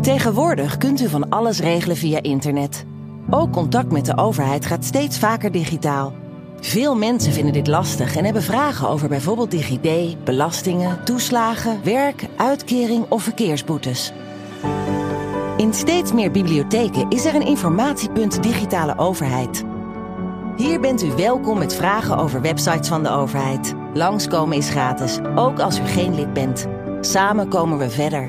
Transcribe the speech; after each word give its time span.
Tegenwoordig 0.00 0.76
kunt 0.76 1.00
u 1.00 1.08
van 1.08 1.28
alles 1.28 1.60
regelen 1.60 1.96
via 1.96 2.22
internet. 2.22 2.84
Ook 3.30 3.52
contact 3.52 3.92
met 3.92 4.06
de 4.06 4.16
overheid 4.16 4.66
gaat 4.66 4.84
steeds 4.84 5.18
vaker 5.18 5.52
digitaal. 5.52 6.12
Veel 6.60 6.96
mensen 6.96 7.32
vinden 7.32 7.52
dit 7.52 7.66
lastig 7.66 8.16
en 8.16 8.24
hebben 8.24 8.42
vragen 8.42 8.88
over 8.88 9.08
bijvoorbeeld 9.08 9.50
DigiD, 9.50 10.24
belastingen, 10.24 11.04
toeslagen, 11.04 11.80
werk, 11.84 12.26
uitkering 12.36 13.04
of 13.08 13.22
verkeersboetes. 13.22 14.12
In 15.56 15.74
steeds 15.74 16.12
meer 16.12 16.30
bibliotheken 16.30 17.10
is 17.10 17.24
er 17.24 17.34
een 17.34 17.46
informatiepunt 17.46 18.42
digitale 18.42 18.98
overheid. 18.98 19.64
Hier 20.56 20.80
bent 20.80 21.02
u 21.02 21.12
welkom 21.16 21.58
met 21.58 21.74
vragen 21.74 22.16
over 22.16 22.40
websites 22.40 22.88
van 22.88 23.02
de 23.02 23.10
overheid. 23.10 23.74
Langskomen 23.94 24.56
is 24.56 24.70
gratis, 24.70 25.18
ook 25.34 25.58
als 25.58 25.78
u 25.78 25.86
geen 25.86 26.14
lid 26.14 26.32
bent. 26.32 26.66
Samen 27.00 27.48
komen 27.48 27.78
we 27.78 27.90
verder. 27.90 28.28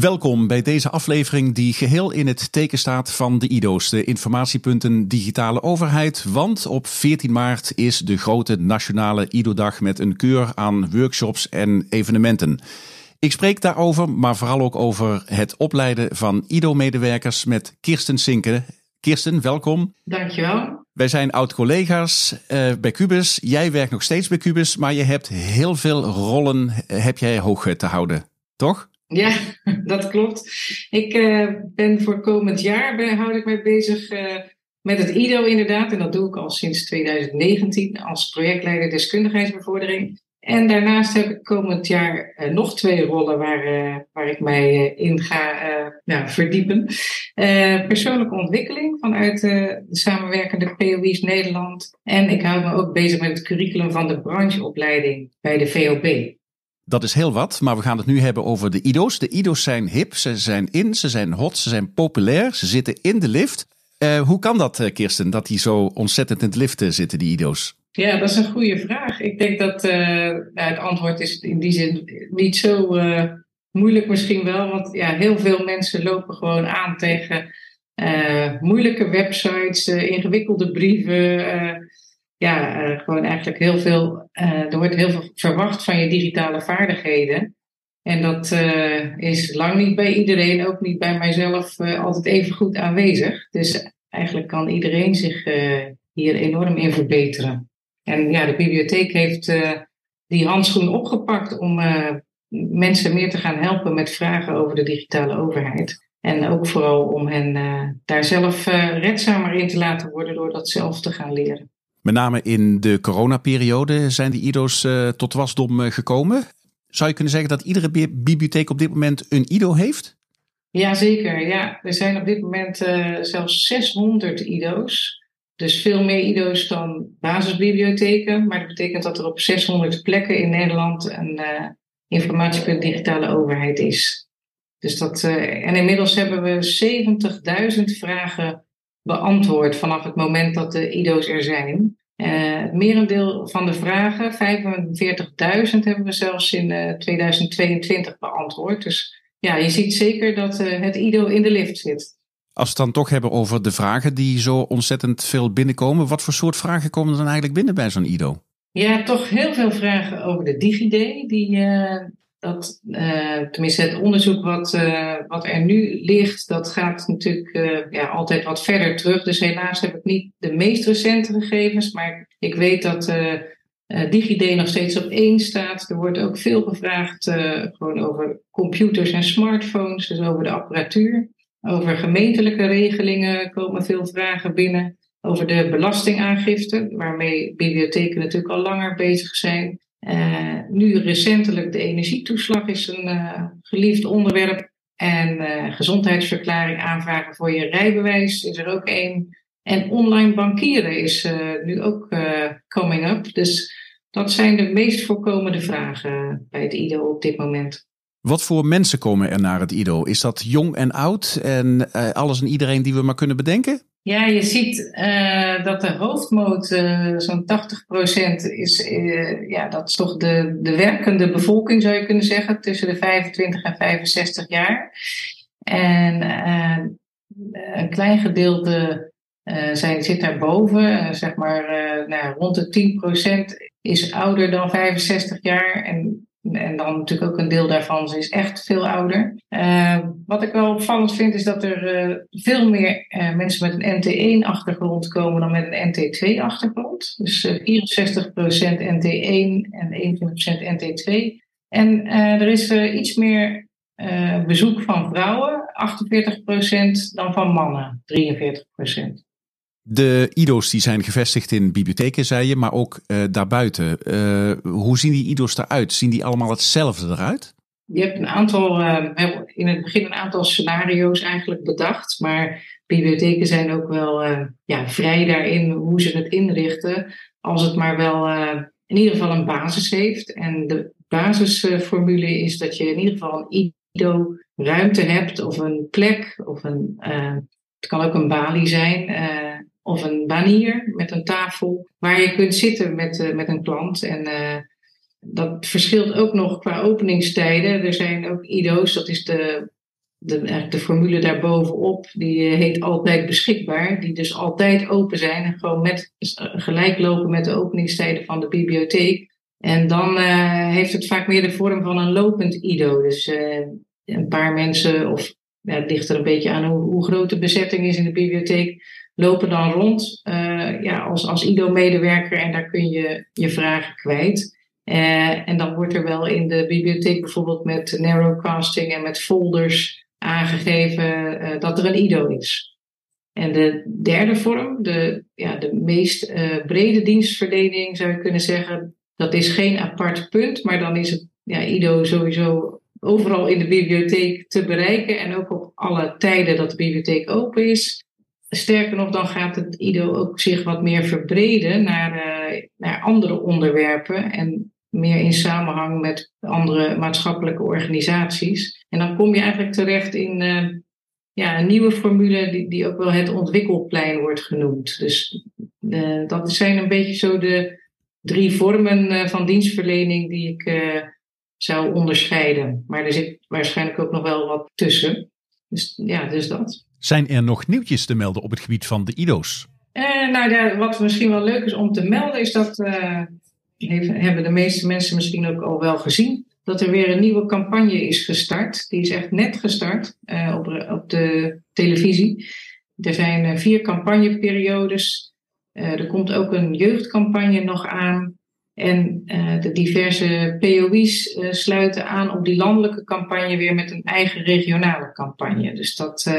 Welkom 0.00 0.46
bij 0.46 0.62
deze 0.62 0.90
aflevering 0.90 1.54
die 1.54 1.72
geheel 1.72 2.10
in 2.10 2.26
het 2.26 2.52
teken 2.52 2.78
staat 2.78 3.12
van 3.12 3.38
de 3.38 3.48
IDO's, 3.48 3.88
de 3.88 4.04
informatiepunten 4.04 5.08
digitale 5.08 5.62
overheid. 5.62 6.24
Want 6.24 6.66
op 6.66 6.86
14 6.86 7.32
maart 7.32 7.72
is 7.74 7.98
de 7.98 8.16
grote 8.16 8.56
nationale 8.56 9.28
IDO-dag 9.28 9.80
met 9.80 9.98
een 9.98 10.16
keur 10.16 10.52
aan 10.54 10.90
workshops 10.90 11.48
en 11.48 11.86
evenementen. 11.90 12.58
Ik 13.18 13.32
spreek 13.32 13.60
daarover, 13.60 14.08
maar 14.08 14.36
vooral 14.36 14.60
ook 14.60 14.76
over 14.76 15.22
het 15.26 15.56
opleiden 15.56 16.16
van 16.16 16.44
IDO-medewerkers 16.46 17.44
met 17.44 17.76
Kirsten 17.80 18.18
Sinken. 18.18 18.64
Kirsten, 19.00 19.40
welkom. 19.40 19.94
Dankjewel. 20.04 20.86
Wij 20.92 21.08
zijn 21.08 21.30
oud-collega's 21.30 22.32
uh, 22.48 22.72
bij 22.80 22.90
Cubus. 22.90 23.38
Jij 23.42 23.72
werkt 23.72 23.92
nog 23.92 24.02
steeds 24.02 24.28
bij 24.28 24.38
Cubus, 24.38 24.76
maar 24.76 24.92
je 24.92 25.02
hebt 25.02 25.28
heel 25.28 25.74
veel 25.74 26.04
rollen 26.04 26.72
heb 26.86 27.18
jij 27.18 27.38
hoog 27.38 27.74
te 27.76 27.86
houden, 27.86 28.24
toch? 28.56 28.92
Ja, 29.06 29.36
dat 29.84 30.08
klopt. 30.08 30.42
Ik 30.90 31.14
uh, 31.14 31.48
ben 31.74 32.02
voor 32.02 32.20
komend 32.20 32.60
jaar 32.60 32.96
ben, 32.96 33.16
houd 33.16 33.36
ik 33.36 33.44
mij 33.44 33.62
bezig 33.62 34.10
uh, 34.10 34.36
met 34.80 34.98
het 34.98 35.08
IDO 35.08 35.44
inderdaad. 35.44 35.92
En 35.92 35.98
dat 35.98 36.12
doe 36.12 36.28
ik 36.28 36.36
al 36.36 36.50
sinds 36.50 36.86
2019 36.86 38.00
als 38.00 38.28
projectleider 38.28 38.90
deskundigheidsbevordering. 38.90 40.22
En 40.40 40.66
daarnaast 40.66 41.14
heb 41.14 41.30
ik 41.30 41.42
komend 41.42 41.86
jaar 41.86 42.34
uh, 42.36 42.50
nog 42.50 42.76
twee 42.76 43.02
rollen 43.02 43.38
waar, 43.38 44.06
waar 44.12 44.28
ik 44.28 44.40
mij 44.40 44.94
in 44.94 45.20
ga 45.20 45.92
nou, 46.04 46.28
verdiepen. 46.28 46.86
persoonlijke 47.88 48.34
ontwikkeling 48.34 48.96
vanuit 49.00 49.40
de 49.40 49.86
samenwerkende 49.90 50.74
POI's 50.76 51.20
Nederland. 51.20 51.90
En 52.02 52.28
ik 52.28 52.42
hou 52.42 52.60
me 52.60 52.72
ook 52.72 52.92
bezig 52.92 53.20
met 53.20 53.30
het 53.30 53.42
curriculum 53.42 53.90
van 53.90 54.08
de 54.08 54.20
brancheopleiding 54.20 55.32
bij 55.40 55.58
de 55.58 55.66
VOB. 55.66 56.36
Dat 56.86 57.02
is 57.02 57.14
heel 57.14 57.32
wat, 57.32 57.60
maar 57.60 57.76
we 57.76 57.82
gaan 57.82 57.98
het 57.98 58.06
nu 58.06 58.20
hebben 58.20 58.44
over 58.44 58.70
de 58.70 58.82
IDO's. 58.82 59.18
De 59.18 59.28
IDO's 59.28 59.62
zijn 59.62 59.88
hip, 59.88 60.14
ze 60.14 60.36
zijn 60.36 60.68
in, 60.70 60.94
ze 60.94 61.08
zijn 61.08 61.32
hot, 61.32 61.58
ze 61.58 61.68
zijn 61.68 61.92
populair, 61.92 62.54
ze 62.54 62.66
zitten 62.66 62.98
in 63.02 63.18
de 63.18 63.28
lift. 63.28 63.66
Uh, 63.98 64.20
hoe 64.20 64.38
kan 64.38 64.58
dat, 64.58 64.80
eh, 64.80 64.92
Kirsten, 64.92 65.30
dat 65.30 65.46
die 65.46 65.58
zo 65.58 65.84
ontzettend 65.84 66.42
in 66.42 66.50
de 66.50 66.58
lift 66.58 66.82
eh, 66.82 66.88
zitten, 66.88 67.18
die 67.18 67.32
IDO's? 67.32 67.76
Ja, 67.90 68.18
dat 68.18 68.30
is 68.30 68.36
een 68.36 68.52
goede 68.52 68.78
vraag. 68.78 69.20
Ik 69.20 69.38
denk 69.38 69.58
dat 69.58 69.84
uh, 69.84 70.38
het 70.54 70.78
antwoord 70.78 71.20
is 71.20 71.40
in 71.40 71.58
die 71.58 71.72
zin 71.72 72.10
niet 72.30 72.56
zo 72.56 72.96
uh, 72.96 73.24
moeilijk 73.70 74.08
misschien 74.08 74.44
wel. 74.44 74.68
Want 74.68 74.94
ja, 74.94 75.12
heel 75.12 75.38
veel 75.38 75.64
mensen 75.64 76.02
lopen 76.02 76.34
gewoon 76.34 76.66
aan 76.66 76.96
tegen 76.96 77.54
moeilijke 78.60 79.08
websites, 79.08 79.88
ingewikkelde 79.88 80.70
brieven 80.70 81.88
ja, 82.44 82.82
uh, 82.82 82.98
gewoon 82.98 83.24
eigenlijk 83.24 83.58
heel 83.58 83.78
veel, 83.78 84.28
uh, 84.32 84.72
er 84.72 84.78
wordt 84.78 84.94
heel 84.94 85.10
veel 85.10 85.30
verwacht 85.34 85.84
van 85.84 85.98
je 85.98 86.08
digitale 86.08 86.60
vaardigheden. 86.60 87.56
En 88.02 88.22
dat 88.22 88.50
uh, 88.52 89.18
is 89.18 89.54
lang 89.54 89.74
niet 89.74 89.96
bij 89.96 90.14
iedereen, 90.14 90.66
ook 90.66 90.80
niet 90.80 90.98
bij 90.98 91.18
mijzelf, 91.18 91.80
altijd 91.80 92.26
even 92.26 92.54
goed 92.54 92.76
aanwezig. 92.76 93.48
Dus 93.50 93.92
eigenlijk 94.08 94.48
kan 94.48 94.68
iedereen 94.68 95.14
zich 95.14 95.44
hier 96.12 96.34
enorm 96.34 96.76
in 96.76 96.92
verbeteren. 96.92 97.70
En 98.02 98.30
ja, 98.30 98.46
de 98.46 98.56
bibliotheek 98.56 99.12
heeft 99.12 99.52
die 100.26 100.46
handschoen 100.46 100.88
opgepakt 100.88 101.58
om 101.58 101.80
mensen 102.70 103.14
meer 103.14 103.30
te 103.30 103.38
gaan 103.38 103.58
helpen 103.58 103.94
met 103.94 104.10
vragen 104.10 104.54
over 104.54 104.74
de 104.74 104.82
digitale 104.82 105.36
overheid. 105.36 106.08
En 106.20 106.48
ook 106.48 106.66
vooral 106.66 107.02
om 107.02 107.26
hen 107.26 107.52
daar 108.04 108.24
zelf 108.24 108.66
redzamer 109.00 109.52
in 109.52 109.68
te 109.68 109.78
laten 109.78 110.10
worden 110.10 110.34
door 110.34 110.52
dat 110.52 110.68
zelf 110.68 111.00
te 111.00 111.12
gaan 111.12 111.32
leren. 111.32 111.73
Met 112.04 112.14
name 112.14 112.42
in 112.42 112.80
de 112.80 113.00
coronaperiode 113.00 114.10
zijn 114.10 114.30
die 114.30 114.42
IDO's 114.42 114.84
uh, 114.84 115.08
tot 115.08 115.32
wasdom 115.32 115.80
uh, 115.80 115.90
gekomen. 115.90 116.44
Zou 116.86 117.08
je 117.08 117.14
kunnen 117.14 117.32
zeggen 117.32 117.50
dat 117.50 117.62
iedere 117.62 117.90
bibliotheek 118.10 118.70
op 118.70 118.78
dit 118.78 118.88
moment 118.88 119.26
een 119.28 119.44
IDO 119.48 119.74
heeft? 119.74 120.16
Jazeker, 120.70 121.46
ja. 121.46 121.82
Er 121.82 121.94
zijn 121.94 122.16
op 122.16 122.24
dit 122.24 122.40
moment 122.40 122.86
uh, 122.86 123.18
zelfs 123.20 123.66
600 123.66 124.40
IDO's. 124.40 125.22
Dus 125.56 125.82
veel 125.82 126.04
meer 126.04 126.20
IDO's 126.20 126.68
dan 126.68 127.06
basisbibliotheken. 127.20 128.46
Maar 128.46 128.58
dat 128.58 128.68
betekent 128.68 129.02
dat 129.02 129.18
er 129.18 129.26
op 129.26 129.40
600 129.40 130.02
plekken 130.02 130.38
in 130.38 130.50
Nederland 130.50 131.10
een 131.10 131.40
informatiepunt 132.08 132.82
digitale 132.82 133.28
overheid 133.28 133.78
is. 133.78 134.28
Dus 134.78 134.98
dat, 134.98 135.22
en 135.22 135.76
inmiddels 135.76 136.14
hebben 136.14 136.42
we 136.42 137.76
70.000 137.76 137.98
vragen 137.98 138.63
beantwoord 139.04 139.76
vanaf 139.76 140.04
het 140.04 140.14
moment 140.14 140.54
dat 140.54 140.72
de 140.72 140.90
IDO's 140.90 141.28
er 141.28 141.42
zijn. 141.42 141.96
Uh, 142.16 142.60
het 142.60 142.72
merendeel 142.72 143.48
van 143.48 143.66
de 143.66 143.72
vragen, 143.72 144.32
45.000, 144.32 144.38
hebben 145.80 146.04
we 146.04 146.12
zelfs 146.12 146.52
in 146.52 146.70
uh, 146.70 146.90
eh, 146.90 146.98
2022 146.98 148.18
beantwoord. 148.18 148.82
Dus 148.82 149.22
ja, 149.38 149.56
je 149.56 149.70
ziet 149.70 149.94
zeker 149.94 150.34
dat 150.34 150.60
uh, 150.60 150.80
het 150.80 150.96
IDO 150.96 151.26
in 151.26 151.42
de 151.42 151.50
lift 151.50 151.78
zit. 151.78 152.18
Als 152.52 152.72
we 152.72 152.74
het 152.74 152.76
dan 152.76 152.92
toch 152.92 153.10
hebben 153.10 153.30
over 153.30 153.62
de 153.62 153.72
vragen 153.72 154.14
die 154.14 154.40
zo 154.40 154.60
ontzettend 154.60 155.24
veel 155.24 155.52
binnenkomen, 155.52 156.06
wat 156.06 156.22
voor 156.22 156.32
soort 156.32 156.56
vragen 156.56 156.90
komen 156.90 157.10
er 157.10 157.16
dan 157.16 157.26
eigenlijk 157.26 157.54
binnen 157.54 157.74
bij 157.74 157.90
zo'n 157.90 158.04
IDO? 158.04 158.42
Ja, 158.70 159.02
toch 159.02 159.28
heel 159.28 159.54
veel 159.54 159.70
vragen 159.70 160.24
over 160.24 160.44
de 160.44 160.56
DigiD, 160.56 161.28
die 161.28 161.56
dat, 162.44 162.80
uh, 162.88 163.40
tenminste, 163.40 163.82
het 163.82 164.00
onderzoek 164.00 164.44
wat, 164.44 164.74
uh, 164.74 165.14
wat 165.26 165.46
er 165.46 165.64
nu 165.64 166.00
ligt, 166.02 166.48
dat 166.48 166.68
gaat 166.72 167.04
natuurlijk 167.06 167.56
uh, 167.56 167.78
ja, 167.90 168.06
altijd 168.06 168.44
wat 168.44 168.64
verder 168.64 168.96
terug. 168.96 169.22
Dus 169.22 169.40
helaas 169.40 169.80
heb 169.80 169.94
ik 169.94 170.04
niet 170.04 170.32
de 170.38 170.52
meest 170.52 170.86
recente 170.86 171.32
gegevens, 171.32 171.92
maar 171.92 172.34
ik 172.38 172.54
weet 172.54 172.82
dat 172.82 173.14
DigiD 174.10 174.56
nog 174.56 174.68
steeds 174.68 174.96
op 175.04 175.10
één 175.10 175.38
staat. 175.38 175.90
Er 175.90 175.96
wordt 175.96 176.18
ook 176.18 176.38
veel 176.38 176.62
gevraagd 176.62 177.30
gewoon 177.72 177.98
over 177.98 178.40
computers 178.50 179.10
en 179.10 179.22
smartphones, 179.22 180.08
dus 180.08 180.20
over 180.20 180.44
de 180.44 180.50
apparatuur. 180.50 181.28
Over 181.60 181.96
gemeentelijke 181.96 182.66
regelingen 182.66 183.50
komen 183.50 183.84
veel 183.84 184.06
vragen 184.06 184.54
binnen. 184.54 184.96
Over 185.20 185.46
de 185.46 185.68
belastingaangifte, 185.70 186.88
waarmee 186.90 187.54
bibliotheken 187.56 188.18
natuurlijk 188.18 188.52
al 188.52 188.62
langer 188.62 188.94
bezig 188.94 189.34
zijn. 189.34 189.78
Uh, 190.08 190.58
nu 190.68 190.98
recentelijk 190.98 191.72
de 191.72 191.78
energietoeslag 191.78 192.66
is 192.66 192.88
een 192.88 193.06
uh, 193.06 193.44
geliefd 193.60 194.04
onderwerp. 194.04 194.72
En 194.96 195.40
uh, 195.40 195.74
gezondheidsverklaring 195.74 196.80
aanvragen 196.80 197.34
voor 197.34 197.52
je 197.52 197.66
rijbewijs 197.66 198.44
is 198.44 198.58
er 198.58 198.66
ook 198.66 198.84
één. 198.84 199.28
En 199.62 199.90
online 199.90 200.34
bankieren 200.34 200.98
is 200.98 201.28
nu 201.64 201.82
ook 201.82 202.08
coming 202.68 203.08
up. 203.08 203.32
Dus 203.32 203.72
dat 204.10 204.32
zijn 204.32 204.56
de 204.56 204.62
meest 204.62 205.04
voorkomende 205.04 205.60
vragen 205.60 206.46
bij 206.50 206.62
het 206.62 206.72
IDO 206.72 207.00
op 207.00 207.22
dit 207.22 207.36
moment. 207.36 207.86
Wat 208.24 208.42
voor 208.42 208.66
mensen 208.66 208.98
komen 208.98 209.30
er 209.30 209.40
naar 209.40 209.60
het 209.60 209.72
IDO? 209.72 210.02
Is 210.02 210.20
dat 210.20 210.42
jong 210.46 210.76
en 210.76 210.90
oud 210.90 211.38
en 211.42 211.92
alles 212.12 212.40
en 212.40 212.46
iedereen 212.46 212.82
die 212.82 212.94
we 212.94 213.02
maar 213.02 213.14
kunnen 213.14 213.36
bedenken? 213.36 213.80
Ja, 214.02 214.26
je 214.26 214.42
ziet 214.42 214.78
uh, 214.92 215.64
dat 215.64 215.80
de 215.80 215.92
hoofdmoot 215.92 216.70
uh, 216.70 217.18
zo'n 217.18 217.42
80% 217.42 217.46
is, 218.56 218.88
ja, 219.48 219.68
dat 219.68 219.88
is 219.88 219.94
toch 219.94 220.16
de, 220.16 220.58
de 220.62 220.76
werkende 220.76 221.30
bevolking 221.30 221.82
zou 221.82 221.94
je 221.94 222.06
kunnen 222.06 222.24
zeggen, 222.24 222.60
tussen 222.60 222.88
de 222.88 222.96
25 222.96 223.62
en 223.62 223.76
65 223.76 224.48
jaar. 224.48 224.92
En 225.58 226.22
een 227.74 227.90
klein 227.90 228.18
gedeelte 228.18 229.12
zijn, 229.72 230.02
zit 230.02 230.20
daarboven, 230.20 231.14
zeg 231.14 231.34
maar 231.34 231.64
nou, 232.08 232.34
rond 232.38 232.54
de 232.54 232.94
10% 233.60 233.72
is 233.80 234.12
ouder 234.12 234.50
dan 234.50 234.70
65 234.70 235.38
jaar. 235.40 235.82
En 235.84 236.26
En 236.52 236.76
dan 236.76 236.98
natuurlijk 236.98 237.32
ook 237.32 237.38
een 237.38 237.48
deel 237.48 237.68
daarvan 237.68 238.14
is 238.14 238.28
echt 238.28 238.64
veel 238.64 238.88
ouder. 238.88 239.34
Uh, 239.48 239.98
wat 240.26 240.42
ik 240.42 240.52
wel 240.52 240.74
opvallend 240.74 241.14
vind 241.14 241.34
is 241.34 241.44
dat 241.44 241.64
er 241.64 242.08
uh, 242.08 242.16
veel 242.30 242.70
meer 242.70 243.06
uh, 243.08 243.34
mensen 243.34 243.68
met 243.68 243.82
een 243.82 244.42
NT1-achtergrond 244.42 245.08
komen 245.08 245.40
dan 245.40 245.50
met 245.50 245.66
een 245.70 245.94
NT2-achtergrond. 245.94 247.14
Dus 247.16 247.48
64% 247.48 247.52
NT1 248.78 249.70
en 249.70 249.88
21% 249.90 250.82
NT2. 250.82 251.42
En 251.68 252.06
er 252.06 252.48
is 252.48 252.72
iets 252.72 253.16
meer 253.16 253.68
bezoek 254.46 254.82
van 254.82 255.08
vrouwen, 255.08 255.60
48% 255.60 257.12
dan 257.12 257.32
van 257.32 257.52
mannen, 257.52 258.02
43%. 258.04 259.33
De 259.86 260.30
IDO's 260.34 260.70
die 260.70 260.80
zijn 260.80 261.02
gevestigd 261.02 261.52
in 261.52 261.72
bibliotheken, 261.72 262.24
zei 262.24 262.48
je, 262.48 262.56
maar 262.56 262.72
ook 262.72 263.00
uh, 263.06 263.24
daarbuiten. 263.30 263.98
Uh, 264.02 264.72
hoe 264.72 264.98
zien 264.98 265.12
die 265.12 265.26
IDO's 265.26 265.58
eruit? 265.58 265.92
Zien 265.92 266.10
die 266.10 266.24
allemaal 266.24 266.50
hetzelfde 266.50 267.06
eruit? 267.06 267.54
Je 267.84 268.00
hebt 268.00 268.18
een 268.18 268.26
aantal, 268.26 268.80
uh, 268.80 269.04
in 269.46 269.68
het 269.68 269.82
begin 269.82 270.04
een 270.04 270.14
aantal 270.14 270.44
scenario's 270.44 271.20
eigenlijk 271.20 271.64
bedacht, 271.64 272.20
maar 272.20 272.62
bibliotheken 272.86 273.46
zijn 273.46 273.70
ook 273.70 273.88
wel 273.88 274.24
ja, 274.64 274.88
vrij 274.88 275.24
daarin 275.24 275.70
hoe 275.70 276.00
ze 276.00 276.16
het 276.16 276.32
inrichten, 276.32 277.14
als 277.40 277.62
het 277.62 277.74
maar 277.74 277.96
wel 277.96 278.28
in 278.86 278.96
ieder 278.96 279.12
geval 279.12 279.30
een 279.30 279.44
basis 279.44 279.90
heeft. 279.90 280.34
En 280.34 280.66
de 280.66 280.92
basisformule 281.08 282.38
is 282.38 282.58
dat 282.58 282.76
je 282.76 282.90
in 282.90 282.98
ieder 282.98 283.12
geval 283.12 283.38
een 283.38 283.72
IDO 283.92 284.36
ruimte 284.56 285.02
hebt 285.02 285.40
of 285.40 285.58
een 285.58 285.88
plek 285.90 286.42
of 286.44 286.64
een, 286.64 286.94
het 287.78 287.86
kan 287.88 288.00
ook 288.00 288.14
een 288.14 288.28
balie 288.28 288.66
zijn 288.66 289.08
of 289.84 290.04
een 290.04 290.26
banier 290.26 290.92
met 290.94 291.10
een 291.10 291.24
tafel 291.24 291.88
waar 291.98 292.20
je 292.20 292.34
kunt 292.34 292.54
zitten 292.54 292.94
met, 292.94 293.18
uh, 293.18 293.34
met 293.34 293.48
een 293.48 293.62
klant. 293.62 294.02
En 294.02 294.28
uh, 294.28 294.56
dat 295.20 295.66
verschilt 295.66 296.12
ook 296.12 296.32
nog 296.32 296.58
qua 296.58 296.80
openingstijden. 296.80 297.84
Er 297.84 297.94
zijn 297.94 298.30
ook 298.30 298.44
IDO's, 298.44 298.94
dat 298.94 299.08
is 299.08 299.24
de, 299.24 299.70
de, 300.18 300.66
de 300.68 300.78
formule 300.78 301.18
daarbovenop, 301.18 302.06
die 302.12 302.50
uh, 302.50 302.56
heet 302.56 302.80
altijd 302.80 303.26
beschikbaar. 303.26 304.00
Die 304.00 304.14
dus 304.14 304.34
altijd 304.34 304.88
open 304.88 305.18
zijn 305.18 305.44
en 305.44 305.58
gewoon 305.58 305.80
met, 305.80 306.12
gelijk 306.38 306.98
lopen 306.98 307.30
met 307.30 307.44
de 307.44 307.54
openingstijden 307.54 308.24
van 308.24 308.40
de 308.40 308.48
bibliotheek. 308.48 309.32
En 309.58 309.86
dan 309.86 310.18
heeft 310.70 310.92
het 310.92 311.06
vaak 311.06 311.28
meer 311.28 311.42
de 311.42 311.52
vorm 311.52 311.82
van 311.82 311.98
een 311.98 312.12
lopend 312.12 312.54
IDO. 312.54 313.02
Dus 313.02 313.26
een 314.04 314.28
paar 314.28 314.52
mensen, 314.52 315.10
of 315.10 315.34
het 315.62 315.90
ligt 315.90 316.08
er 316.08 316.16
een 316.16 316.22
beetje 316.22 316.50
aan 316.50 316.64
hoe, 316.64 316.82
hoe 316.82 317.04
groot 317.04 317.30
de 317.30 317.38
bezetting 317.38 317.86
is 317.86 317.96
in 317.96 318.04
de 318.04 318.12
bibliotheek 318.12 318.82
lopen 319.14 319.50
dan 319.50 319.72
rond 319.72 320.20
uh, 320.28 320.82
ja, 320.82 320.98
als, 320.98 321.26
als 321.26 321.44
IDO-medewerker 321.44 322.38
en 322.38 322.52
daar 322.52 322.70
kun 322.70 322.88
je 322.88 323.26
je 323.32 323.48
vragen 323.48 323.94
kwijt. 323.94 324.62
Uh, 324.84 325.48
en 325.48 325.56
dan 325.56 325.74
wordt 325.74 325.94
er 325.94 326.04
wel 326.04 326.26
in 326.26 326.48
de 326.48 326.66
bibliotheek 326.66 327.20
bijvoorbeeld 327.20 327.64
met 327.64 327.96
narrowcasting 328.00 328.92
en 328.92 329.02
met 329.02 329.20
folders 329.20 330.06
aangegeven 330.18 331.42
uh, 331.42 331.60
dat 331.60 331.78
er 331.78 331.86
een 331.86 332.02
IDO 332.02 332.26
is. 332.26 332.78
En 333.32 333.52
de 333.52 333.98
derde 334.02 334.36
vorm, 334.36 334.82
de, 334.82 335.24
ja, 335.34 335.56
de 335.56 335.74
meest 335.74 336.32
brede 336.66 337.02
dienstverlening 337.02 337.96
zou 337.96 338.10
je 338.10 338.18
kunnen 338.18 338.40
zeggen, 338.40 338.94
dat 339.16 339.34
is 339.34 339.48
geen 339.48 339.78
apart 339.78 340.28
punt, 340.30 340.64
maar 340.64 340.78
dan 340.78 340.96
is 340.96 341.10
het 341.10 341.26
ja, 341.42 341.62
IDO 341.62 342.04
sowieso 342.04 342.80
overal 343.00 343.46
in 343.46 343.58
de 343.58 343.68
bibliotheek 343.68 344.48
te 344.48 344.64
bereiken 344.64 345.18
en 345.18 345.34
ook 345.34 345.50
op 345.50 345.72
alle 345.74 346.14
tijden 346.18 346.56
dat 346.56 346.70
de 346.70 346.76
bibliotheek 346.76 347.30
open 347.30 347.70
is. 347.70 348.03
Sterker 348.54 348.96
nog, 348.96 349.10
dan 349.10 349.26
gaat 349.26 349.56
het 349.56 349.74
IDO 349.74 350.14
ook 350.14 350.40
zich 350.40 350.62
wat 350.62 350.82
meer 350.82 351.04
verbreden 351.04 351.82
naar, 351.82 352.16
uh, 352.16 352.62
naar 352.76 353.00
andere 353.00 353.40
onderwerpen 353.40 354.32
en 354.32 354.72
meer 354.88 355.20
in 355.20 355.32
samenhang 355.32 356.00
met 356.00 356.32
andere 356.40 356.96
maatschappelijke 356.96 357.62
organisaties. 357.62 358.86
En 358.88 358.98
dan 358.98 359.16
kom 359.16 359.34
je 359.34 359.40
eigenlijk 359.40 359.72
terecht 359.72 360.14
in 360.14 360.40
uh, 360.40 360.68
ja, 361.32 361.58
een 361.58 361.66
nieuwe 361.66 361.90
formule 361.90 362.50
die, 362.50 362.68
die 362.68 362.86
ook 362.86 362.98
wel 362.98 363.12
het 363.12 363.28
ontwikkelplein 363.28 364.20
wordt 364.20 364.40
genoemd. 364.40 364.98
Dus 364.98 365.44
uh, 365.80 366.26
dat 366.26 366.52
zijn 366.52 366.78
een 366.78 366.88
beetje 366.88 367.14
zo 367.14 367.38
de 367.38 367.82
drie 368.20 368.52
vormen 368.52 369.28
van 369.28 369.46
dienstverlening 369.46 370.30
die 370.30 370.48
ik 370.48 370.62
zou 371.56 371.94
onderscheiden. 371.94 372.84
Maar 372.86 373.04
er 373.04 373.12
zit 373.12 373.38
waarschijnlijk 373.48 373.98
ook 373.98 374.12
nog 374.12 374.22
wel 374.22 374.46
wat 374.46 374.70
tussen. 374.74 375.30
Dus 375.74 375.94
ja, 375.96 376.28
dus 376.28 376.48
dat. 376.48 376.84
Zijn 376.98 377.28
er 377.28 377.42
nog 377.42 377.66
nieuwtjes 377.66 378.06
te 378.06 378.14
melden 378.14 378.42
op 378.42 378.50
het 378.50 378.60
gebied 378.60 378.86
van 378.86 379.04
de 379.04 379.14
IDO's? 379.14 379.66
Uh, 379.92 380.30
nou, 380.30 380.50
ja, 380.50 380.76
wat 380.76 381.00
misschien 381.00 381.30
wel 381.30 381.42
leuk 381.42 381.64
is 381.64 381.74
om 381.74 381.92
te 381.92 382.04
melden, 382.04 382.40
is 382.40 382.52
dat 382.52 382.78
uh, 382.78 383.22
hebben 383.78 384.42
de 384.42 384.50
meeste 384.50 384.86
mensen 384.86 385.16
misschien 385.16 385.46
ook 385.46 385.62
al 385.62 385.80
wel 385.80 385.98
gezien. 385.98 386.46
Dat 386.64 386.80
er 386.80 386.90
weer 386.90 387.10
een 387.10 387.20
nieuwe 387.20 387.46
campagne 387.46 388.06
is 388.06 388.24
gestart. 388.24 388.88
Die 388.88 389.00
is 389.00 389.10
echt 389.10 389.30
net 389.30 389.56
gestart 389.56 390.16
uh, 390.26 390.56
op, 390.58 390.86
op, 390.90 391.10
de 391.10 391.58
televisie. 391.72 392.46
Er 392.96 393.14
zijn 393.14 393.58
vier 393.58 393.80
campagneperiodes. 393.80 395.34
er 395.72 396.06
komt 396.06 396.32
ook 396.32 396.52
een 396.52 396.74
jeugdcampagne 396.74 397.64
nog 397.64 397.86
aan. 397.86 398.38
En 398.74 399.22
de 399.60 399.70
diverse 399.72 400.56
POI's 400.60 401.38
sluiten 401.50 402.08
aan 402.08 402.30
op 402.30 402.44
die 402.44 402.56
landelijke 402.56 403.04
campagne 403.04 403.56
weer 403.56 403.74
met 403.74 403.90
een 403.90 404.02
eigen 404.02 404.42
regionale 404.42 405.12
campagne. 405.12 405.74
Dus 405.74 405.96
dat 405.96 406.32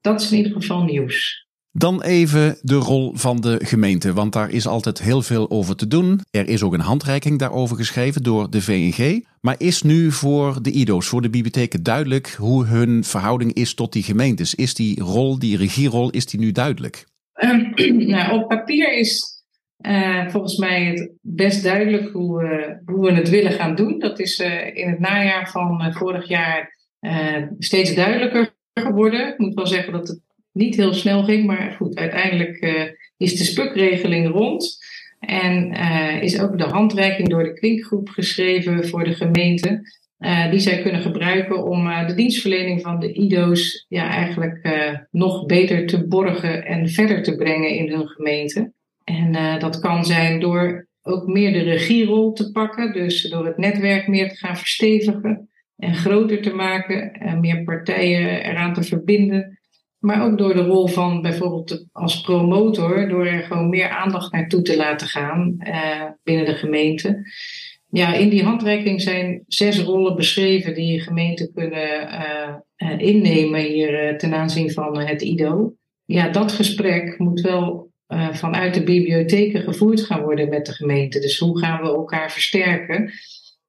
dat 0.00 0.20
is 0.20 0.30
in 0.30 0.36
ieder 0.36 0.52
geval 0.52 0.82
nieuws. 0.82 1.48
Dan 1.72 2.02
even 2.02 2.58
de 2.62 2.74
rol 2.74 3.12
van 3.14 3.40
de 3.40 3.60
gemeente, 3.64 4.12
want 4.12 4.32
daar 4.32 4.50
is 4.50 4.66
altijd 4.66 5.02
heel 5.02 5.22
veel 5.22 5.50
over 5.50 5.76
te 5.76 5.86
doen. 5.86 6.20
Er 6.30 6.48
is 6.48 6.62
ook 6.62 6.72
een 6.72 6.80
handreiking 6.80 7.38
daarover 7.38 7.76
geschreven 7.76 8.22
door 8.22 8.50
de 8.50 8.62
VNG. 8.62 9.24
Maar 9.40 9.54
is 9.58 9.82
nu 9.82 10.12
voor 10.12 10.62
de 10.62 10.70
IDO's, 10.70 11.06
voor 11.06 11.22
de 11.22 11.30
bibliotheken 11.30 11.82
duidelijk 11.82 12.28
hoe 12.28 12.66
hun 12.66 13.04
verhouding 13.04 13.52
is 13.52 13.74
tot 13.74 13.92
die 13.92 14.02
gemeentes? 14.02 14.54
Is 14.54 14.74
die 14.74 15.00
rol, 15.00 15.38
die 15.38 15.56
regierol, 15.56 16.10
is 16.10 16.26
die 16.26 16.40
nu 16.40 16.52
duidelijk? 16.52 17.06
Um, 17.42 17.72
nou, 18.14 18.40
op 18.40 18.48
papier 18.48 18.98
is 18.98 19.39
uh, 19.82 20.28
volgens 20.28 20.56
mij 20.56 20.84
het 20.84 21.12
best 21.20 21.62
duidelijk 21.62 22.10
hoe, 22.12 22.42
uh, 22.42 22.94
hoe 22.94 23.06
we 23.06 23.12
het 23.12 23.28
willen 23.28 23.52
gaan 23.52 23.74
doen. 23.74 23.98
Dat 23.98 24.18
is 24.18 24.40
uh, 24.40 24.76
in 24.76 24.88
het 24.88 24.98
najaar 24.98 25.50
van 25.50 25.92
vorig 25.92 26.28
jaar 26.28 26.78
steeds 27.58 27.94
duidelijker 27.94 28.54
geworden. 28.74 29.28
Ik 29.28 29.38
moet 29.38 29.54
wel 29.54 29.66
zeggen 29.66 29.92
dat 29.92 30.08
het 30.08 30.20
niet 30.52 30.76
heel 30.76 30.94
snel 30.94 31.24
ging, 31.24 31.46
maar 31.46 31.74
goed, 31.78 31.96
uiteindelijk 31.96 32.58
is 33.16 33.38
de 33.38 33.44
spukregeling 33.44 34.32
rond. 34.32 34.78
En 35.18 35.72
is 36.22 36.40
ook 36.40 36.58
de 36.58 36.64
handreiking 36.64 37.28
door 37.28 37.42
de 37.42 37.52
Kwinkgroep 37.52 38.08
geschreven 38.08 38.88
voor 38.88 39.04
de 39.04 39.14
gemeente. 39.14 39.80
Die 40.50 40.58
zij 40.58 40.82
kunnen 40.82 41.00
gebruiken 41.00 41.64
om 41.64 42.06
de 42.06 42.14
dienstverlening 42.14 42.80
van 42.80 43.00
de 43.00 43.12
IDO's 43.12 43.86
ja, 43.88 44.10
eigenlijk 44.10 44.68
nog 45.10 45.46
beter 45.46 45.86
te 45.86 46.06
borgen 46.06 46.64
en 46.64 46.88
verder 46.88 47.22
te 47.22 47.36
brengen 47.36 47.70
in 47.70 47.90
hun 47.90 48.08
gemeente. 48.08 48.72
En 49.04 49.58
dat 49.58 49.78
kan 49.78 50.04
zijn 50.04 50.40
door 50.40 50.88
ook 51.02 51.26
meer 51.26 51.52
de 51.52 51.62
regierol 51.62 52.32
te 52.32 52.50
pakken, 52.50 52.92
dus 52.92 53.22
door 53.22 53.46
het 53.46 53.56
netwerk 53.56 54.08
meer 54.08 54.28
te 54.28 54.36
gaan 54.36 54.56
verstevigen 54.56 55.48
en 55.76 55.94
groter 55.94 56.42
te 56.42 56.54
maken 56.54 57.12
en 57.12 57.40
meer 57.40 57.62
partijen 57.62 58.44
eraan 58.44 58.74
te 58.74 58.82
verbinden. 58.82 59.58
Maar 59.98 60.24
ook 60.24 60.38
door 60.38 60.54
de 60.54 60.62
rol 60.62 60.86
van 60.86 61.22
bijvoorbeeld 61.22 61.86
als 61.92 62.20
promotor, 62.20 63.08
door 63.08 63.26
er 63.26 63.42
gewoon 63.42 63.68
meer 63.68 63.88
aandacht 63.88 64.32
naartoe 64.32 64.62
te 64.62 64.76
laten 64.76 65.06
gaan 65.06 65.54
eh, 65.58 66.04
binnen 66.22 66.44
de 66.44 66.54
gemeente. 66.54 67.22
Ja, 67.88 68.14
in 68.14 68.28
die 68.28 68.44
handreiking 68.44 69.00
zijn 69.02 69.44
zes 69.46 69.82
rollen 69.82 70.16
beschreven 70.16 70.74
die 70.74 71.00
gemeenten 71.00 71.52
kunnen 71.54 72.08
uh, 72.76 72.98
innemen 72.98 73.60
hier 73.60 74.18
ten 74.18 74.34
aanzien 74.34 74.70
van 74.70 74.98
het 74.98 75.22
IDO. 75.22 75.74
Ja, 76.04 76.28
dat 76.28 76.52
gesprek 76.52 77.18
moet 77.18 77.40
wel 77.40 77.89
vanuit 78.32 78.74
de 78.74 78.82
bibliotheken 78.82 79.62
gevoerd 79.62 80.00
gaan 80.00 80.22
worden 80.22 80.48
met 80.48 80.66
de 80.66 80.72
gemeente. 80.72 81.20
Dus 81.20 81.38
hoe 81.38 81.58
gaan 81.58 81.82
we 81.82 81.88
elkaar 81.88 82.32
versterken? 82.32 83.12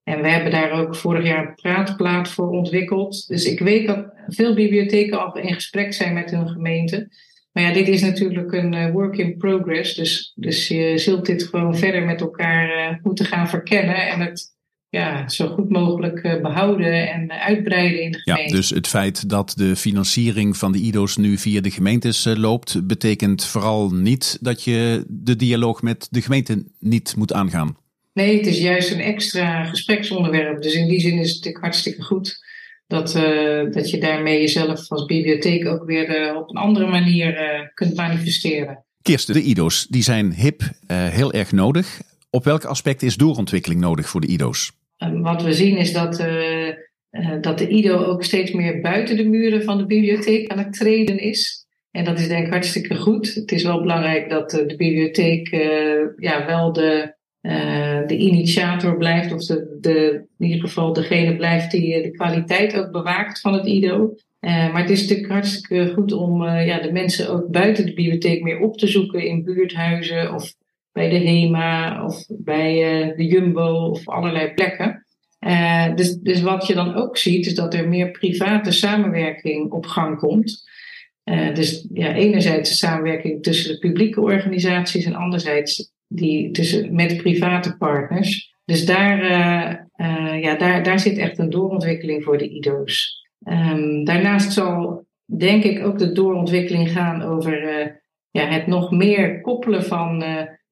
En 0.04 0.22
we 0.22 0.30
hebben 0.30 0.52
daar 0.52 0.72
ook 0.72 0.96
vorig 0.96 1.26
jaar 1.26 1.48
een 1.48 1.56
praatplaat 1.56 2.30
voor 2.30 2.50
ontwikkeld. 2.50 3.28
Dus 3.28 3.46
ik 3.46 3.60
weet 3.60 3.88
dat 3.88 4.14
veel 4.28 4.54
bibliotheken 4.54 5.26
al 5.26 5.38
in 5.38 5.54
gesprek 5.54 5.94
zijn 5.94 6.14
met 6.14 6.32
hun 6.32 6.48
gemeente. 6.48 7.10
Maar 7.52 7.64
ja, 7.64 7.74
dit 7.74 7.88
is 7.88 8.02
natuurlijk 8.02 8.52
een 8.52 8.74
uh, 8.74 8.92
work 8.92 9.18
in 9.18 9.38
progress. 9.38 9.96
Dus, 9.96 10.34
dus 10.36 10.68
je 10.68 10.98
zult 10.98 11.26
dit 11.26 11.44
gewoon 11.44 11.78
verder 11.78 12.04
met 12.04 12.22
elkaar 12.22 12.92
uh, 12.92 12.98
moeten 13.02 13.26
gaan 13.26 13.50
verkennen. 13.50 14.08
En 14.08 14.20
het 14.20 14.56
ja, 14.92 15.30
zo 15.30 15.48
goed 15.48 15.70
mogelijk 15.70 16.24
uh, 16.24 16.42
behouden 16.42 17.12
en 17.12 17.32
uitbreiden 17.32 18.02
in 18.02 18.12
de 18.12 18.20
gemeente. 18.20 18.50
Ja, 18.50 18.56
dus 18.56 18.70
het 18.70 18.88
feit 18.88 19.30
dat 19.30 19.54
de 19.56 19.76
financiering 19.76 20.58
van 20.58 20.72
de 20.72 20.80
IDO's 20.80 21.18
nu 21.18 21.38
via 21.38 21.62
de 21.62 21.72
gemeentes 21.72 22.26
loopt, 22.36 22.88
betekent 22.88 23.46
vooral 23.46 23.90
niet 23.90 24.38
dat 24.42 24.64
je 24.64 25.06
de 25.08 25.36
dialoog 25.36 25.82
met 25.82 26.08
de 26.10 26.22
gemeente 26.22 26.66
niet 26.80 27.16
moet 27.18 27.34
aangaan. 27.34 27.78
Nee, 28.14 28.38
het 28.38 28.48
is 28.48 28.60
juist 28.60 28.92
een 28.92 29.00
extra 29.00 29.64
gespreksonderwerp. 29.64 30.62
Dus 30.62 30.74
in 30.74 30.88
die 30.88 31.00
zin 31.00 31.20
is 31.20 31.28
het 31.28 31.36
natuurlijk 31.36 31.64
hartstikke 31.64 32.02
goed 32.02 32.46
dat, 32.88 33.16
uh, 33.16 33.72
dat 33.72 33.90
je 33.90 33.98
daarmee 34.00 34.40
jezelf 34.40 34.90
als 34.90 35.06
bibliotheek 35.06 35.68
ook 35.68 35.86
weer 35.86 36.30
uh, 36.30 36.36
op 36.36 36.50
een 36.50 36.58
andere 36.58 36.88
manier 36.88 37.34
uh, 37.34 37.68
kunt 37.74 37.96
manifesteren. 37.96 38.84
Kirsten, 39.02 39.34
de 39.34 39.42
IDO's 39.42 39.88
die 39.90 40.04
zijn 40.04 40.34
hip, 40.34 40.62
heel 40.88 41.34
erg 41.34 41.52
nodig. 41.52 42.02
Op 42.30 42.44
welke 42.44 42.68
aspecten 42.68 43.08
is 43.08 43.16
doorontwikkeling 43.16 43.82
nodig 43.82 44.10
voor 44.10 44.22
de 44.22 44.28
IDO's? 44.28 44.72
Wat 45.10 45.44
we 45.44 45.54
zien 45.54 45.78
is 45.78 45.94
dat, 45.94 46.26
dat 47.42 47.58
de 47.58 47.68
IDO 47.68 48.04
ook 48.04 48.24
steeds 48.24 48.52
meer 48.52 48.82
buiten 48.82 49.18
de 49.18 49.26
muren 49.26 49.64
van 49.64 49.78
de 49.78 49.86
bibliotheek 49.86 50.52
aan 50.52 50.58
het 50.58 50.74
treden 50.74 51.20
is. 51.20 51.66
En 51.92 52.04
dat 52.04 52.20
is 52.20 52.28
denk 52.28 52.46
ik 52.46 52.52
hartstikke 52.52 52.96
goed. 52.96 53.34
Het 53.34 53.52
is 53.52 53.64
wel 53.64 53.82
belangrijk 53.82 54.30
dat 54.30 54.50
de 54.50 54.76
bibliotheek 54.78 55.50
ja, 56.18 56.46
wel 56.46 56.74
de, 56.74 57.14
de 58.08 58.18
initiator 58.18 58.98
blijft, 58.98 59.34
of 59.34 59.46
de, 59.46 59.78
de, 59.82 60.26
in 60.38 60.46
ieder 60.46 60.62
geval 60.62 60.94
degene 60.94 61.36
blijft 61.36 61.72
die 61.72 62.02
de 62.02 62.12
kwaliteit 62.12 62.78
ook 62.78 62.92
bewaakt 62.92 63.40
van 63.40 63.54
het 63.54 63.66
IDO. 63.66 64.16
Maar 64.40 64.82
het 64.82 64.90
is 64.90 65.02
natuurlijk 65.02 65.32
hartstikke 65.32 65.94
goed 65.94 66.12
om 66.12 66.44
ja, 66.44 66.80
de 66.80 66.92
mensen 66.92 67.30
ook 67.30 67.52
buiten 67.52 67.86
de 67.86 67.94
bibliotheek 67.94 68.44
meer 68.44 68.60
op 68.60 68.78
te 68.78 68.88
zoeken 68.88 69.26
in 69.26 69.44
buurthuizen 69.44 70.34
of 70.34 70.54
bij 70.92 71.10
de 71.10 71.18
HEMA 71.18 72.06
of 72.06 72.26
bij 72.28 73.04
uh, 73.08 73.18
de 73.18 73.26
Jumbo 73.26 73.90
of 73.90 74.08
allerlei 74.08 74.54
plekken. 74.54 75.06
dus, 75.96 76.18
dus 76.18 76.42
wat 76.42 76.68
je 76.68 76.74
dan 76.74 76.96
ook 76.96 77.18
ziet 77.18 77.46
is 77.46 77.56
dat 77.56 77.74
er 77.74 77.88
meer 77.88 78.12
private 78.12 78.72
samenwerking 78.72 79.72
op 79.72 79.86
gang 79.86 80.18
komt. 80.18 80.70
dus 81.54 81.88
ja, 81.94 82.14
enerzijds 82.14 82.70
de 82.70 82.76
samenwerking 82.76 83.44
tussen 83.44 83.72
de 83.72 83.80
publieke 83.80 84.22
organisaties 84.22 85.06
en 85.06 85.16
anderzijds 85.16 85.92
die 86.08 86.52
tussen, 86.52 86.96
met 86.96 87.18
private 87.18 87.78
partners. 87.78 88.56
Dus 88.66 88.86
daar, 88.86 89.20
ja, 90.42 90.56
daar, 90.56 90.84
daar 90.84 91.00
zit 91.00 91.18
echt 91.18 91.40
een 91.40 91.50
doorontwikkeling 91.50 92.24
voor 92.24 92.38
de 92.38 92.50
IDO's. 92.50 93.22
Um, 93.48 94.04
daarnaast 94.04 94.54
zal 94.54 95.06
denk 95.26 95.64
ik 95.64 95.86
ook 95.86 96.00
de 96.00 96.12
doorontwikkeling 96.12 96.92
gaan 96.92 97.22
over 97.22 97.56
ja, 98.32 98.48
het 98.48 98.68
nog 98.68 98.92
meer 98.92 99.42
koppelen 99.42 99.84
van 99.84 100.24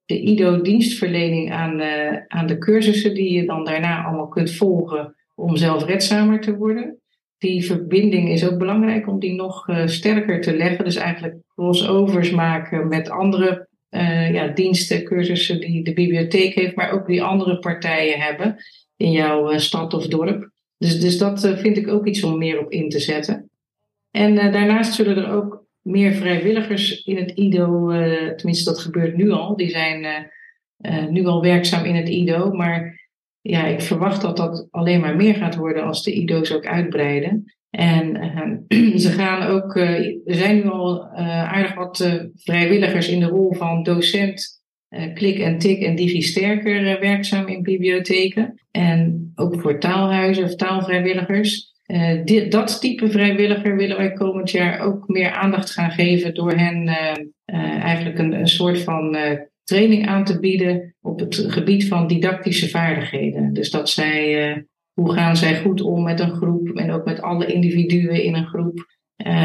de 0.09 0.21
IDO-dienstverlening 0.21 1.51
aan, 1.51 1.79
uh, 1.79 2.17
aan 2.27 2.47
de 2.47 2.57
cursussen 2.57 3.13
die 3.13 3.31
je 3.31 3.45
dan 3.45 3.65
daarna 3.65 4.03
allemaal 4.03 4.27
kunt 4.27 4.51
volgen 4.51 5.15
om 5.35 5.55
zelfredzamer 5.55 6.41
te 6.41 6.55
worden. 6.55 6.99
Die 7.37 7.65
verbinding 7.65 8.29
is 8.29 8.47
ook 8.49 8.57
belangrijk 8.57 9.07
om 9.07 9.19
die 9.19 9.33
nog 9.33 9.69
sterker 9.85 10.41
te 10.41 10.57
leggen. 10.57 10.83
Dus 10.83 10.95
eigenlijk 10.95 11.35
crossovers 11.55 12.31
maken 12.31 12.87
met 12.87 13.09
andere 13.09 13.67
ja, 14.31 14.47
diensten, 14.47 15.03
cursussen 15.03 15.59
die 15.59 15.83
de 15.83 15.93
bibliotheek 15.93 16.53
heeft, 16.53 16.75
maar 16.75 16.91
ook 16.91 17.07
die 17.07 17.23
andere 17.23 17.59
partijen 17.59 18.19
hebben 18.19 18.55
in 18.95 19.11
jouw 19.11 19.57
stad 19.57 19.93
of 19.93 20.07
dorp. 20.07 20.49
Dus, 20.79 20.99
dus 20.99 21.17
dat 21.17 21.43
eh, 21.43 21.57
vind 21.57 21.77
ik 21.77 21.87
ook 21.87 22.07
iets 22.07 22.23
om 22.23 22.37
meer 22.37 22.59
op 22.59 22.71
in 22.71 22.89
te 22.89 22.99
zetten. 22.99 23.49
En 24.11 24.35
daarnaast 24.35 24.93
zullen 24.93 25.17
er 25.17 25.31
ook 25.31 25.65
meer 25.89 26.13
vrijwilligers 26.13 27.03
in 27.03 27.17
het 27.17 27.31
IDO, 27.31 27.91
uh, 27.91 28.29
tenminste 28.29 28.69
dat 28.69 28.79
gebeurt 28.79 29.15
nu 29.15 29.31
al, 29.31 29.55
die 29.55 29.69
zijn 29.69 30.27
nu 31.09 31.25
al 31.25 31.41
werkzaam 31.41 31.85
in 31.85 31.95
het 31.95 32.09
IDO. 32.09 32.51
Maar 32.51 33.07
ja, 33.41 33.65
ik 33.65 33.81
verwacht 33.81 34.21
dat 34.21 34.37
dat 34.37 34.67
alleen 34.71 34.99
maar 34.99 35.15
meer 35.15 35.35
gaat 35.35 35.55
worden 35.55 35.83
als 35.83 36.03
de 36.03 36.13
IDO's 36.13 36.53
ook 36.53 36.65
uitbreiden. 36.65 37.53
En 37.69 38.17
ze 39.03 39.09
gaan 39.09 39.47
ook, 39.47 39.75
er 39.75 40.15
zijn 40.25 40.55
nu 40.55 40.69
al 40.69 41.09
aardig 41.17 41.73
wat 41.73 42.21
vrijwilligers 42.35 43.09
in 43.09 43.19
de 43.19 43.25
rol 43.25 43.53
van 43.53 43.83
docent 43.83 44.59
klik 45.13 45.39
en 45.39 45.57
tik 45.57 45.81
en 45.81 45.95
digisterker 45.95 46.81
uh, 46.81 46.99
werkzaam 46.99 47.47
in 47.47 47.63
bibliotheken. 47.63 48.61
En 48.71 49.31
ook 49.35 49.61
voor 49.61 49.79
taalhuizen 49.79 50.43
of 50.43 50.55
taalvrijwilligers. 50.55 51.68
Uh, 51.91 52.25
dit, 52.25 52.51
dat 52.51 52.81
type 52.81 53.09
vrijwilliger 53.09 53.75
willen 53.75 53.97
wij 53.97 54.13
komend 54.13 54.51
jaar 54.51 54.79
ook 54.79 55.07
meer 55.07 55.31
aandacht 55.31 55.71
gaan 55.71 55.91
geven 55.91 56.33
door 56.33 56.51
hen 56.51 56.87
eigenlijk 57.81 58.19
een, 58.19 58.33
een 58.33 58.47
soort 58.47 58.79
van 58.79 59.17
training 59.63 60.07
aan 60.07 60.23
te 60.23 60.39
bieden 60.39 60.95
op 61.01 61.19
het 61.19 61.35
gebied 61.35 61.87
van 61.87 62.07
didactische 62.07 62.69
vaardigheden. 62.69 63.53
Dus 63.53 63.71
dat 63.71 63.89
zij, 63.89 64.65
hoe 64.93 65.13
gaan 65.13 65.35
zij 65.35 65.61
goed 65.61 65.81
om 65.81 66.03
met 66.03 66.19
een 66.19 66.35
groep 66.35 66.67
en 66.67 66.91
ook 66.91 67.05
met 67.05 67.21
alle 67.21 67.45
individuen 67.45 68.23
in 68.23 68.35
een 68.35 68.47
groep. 68.47 68.85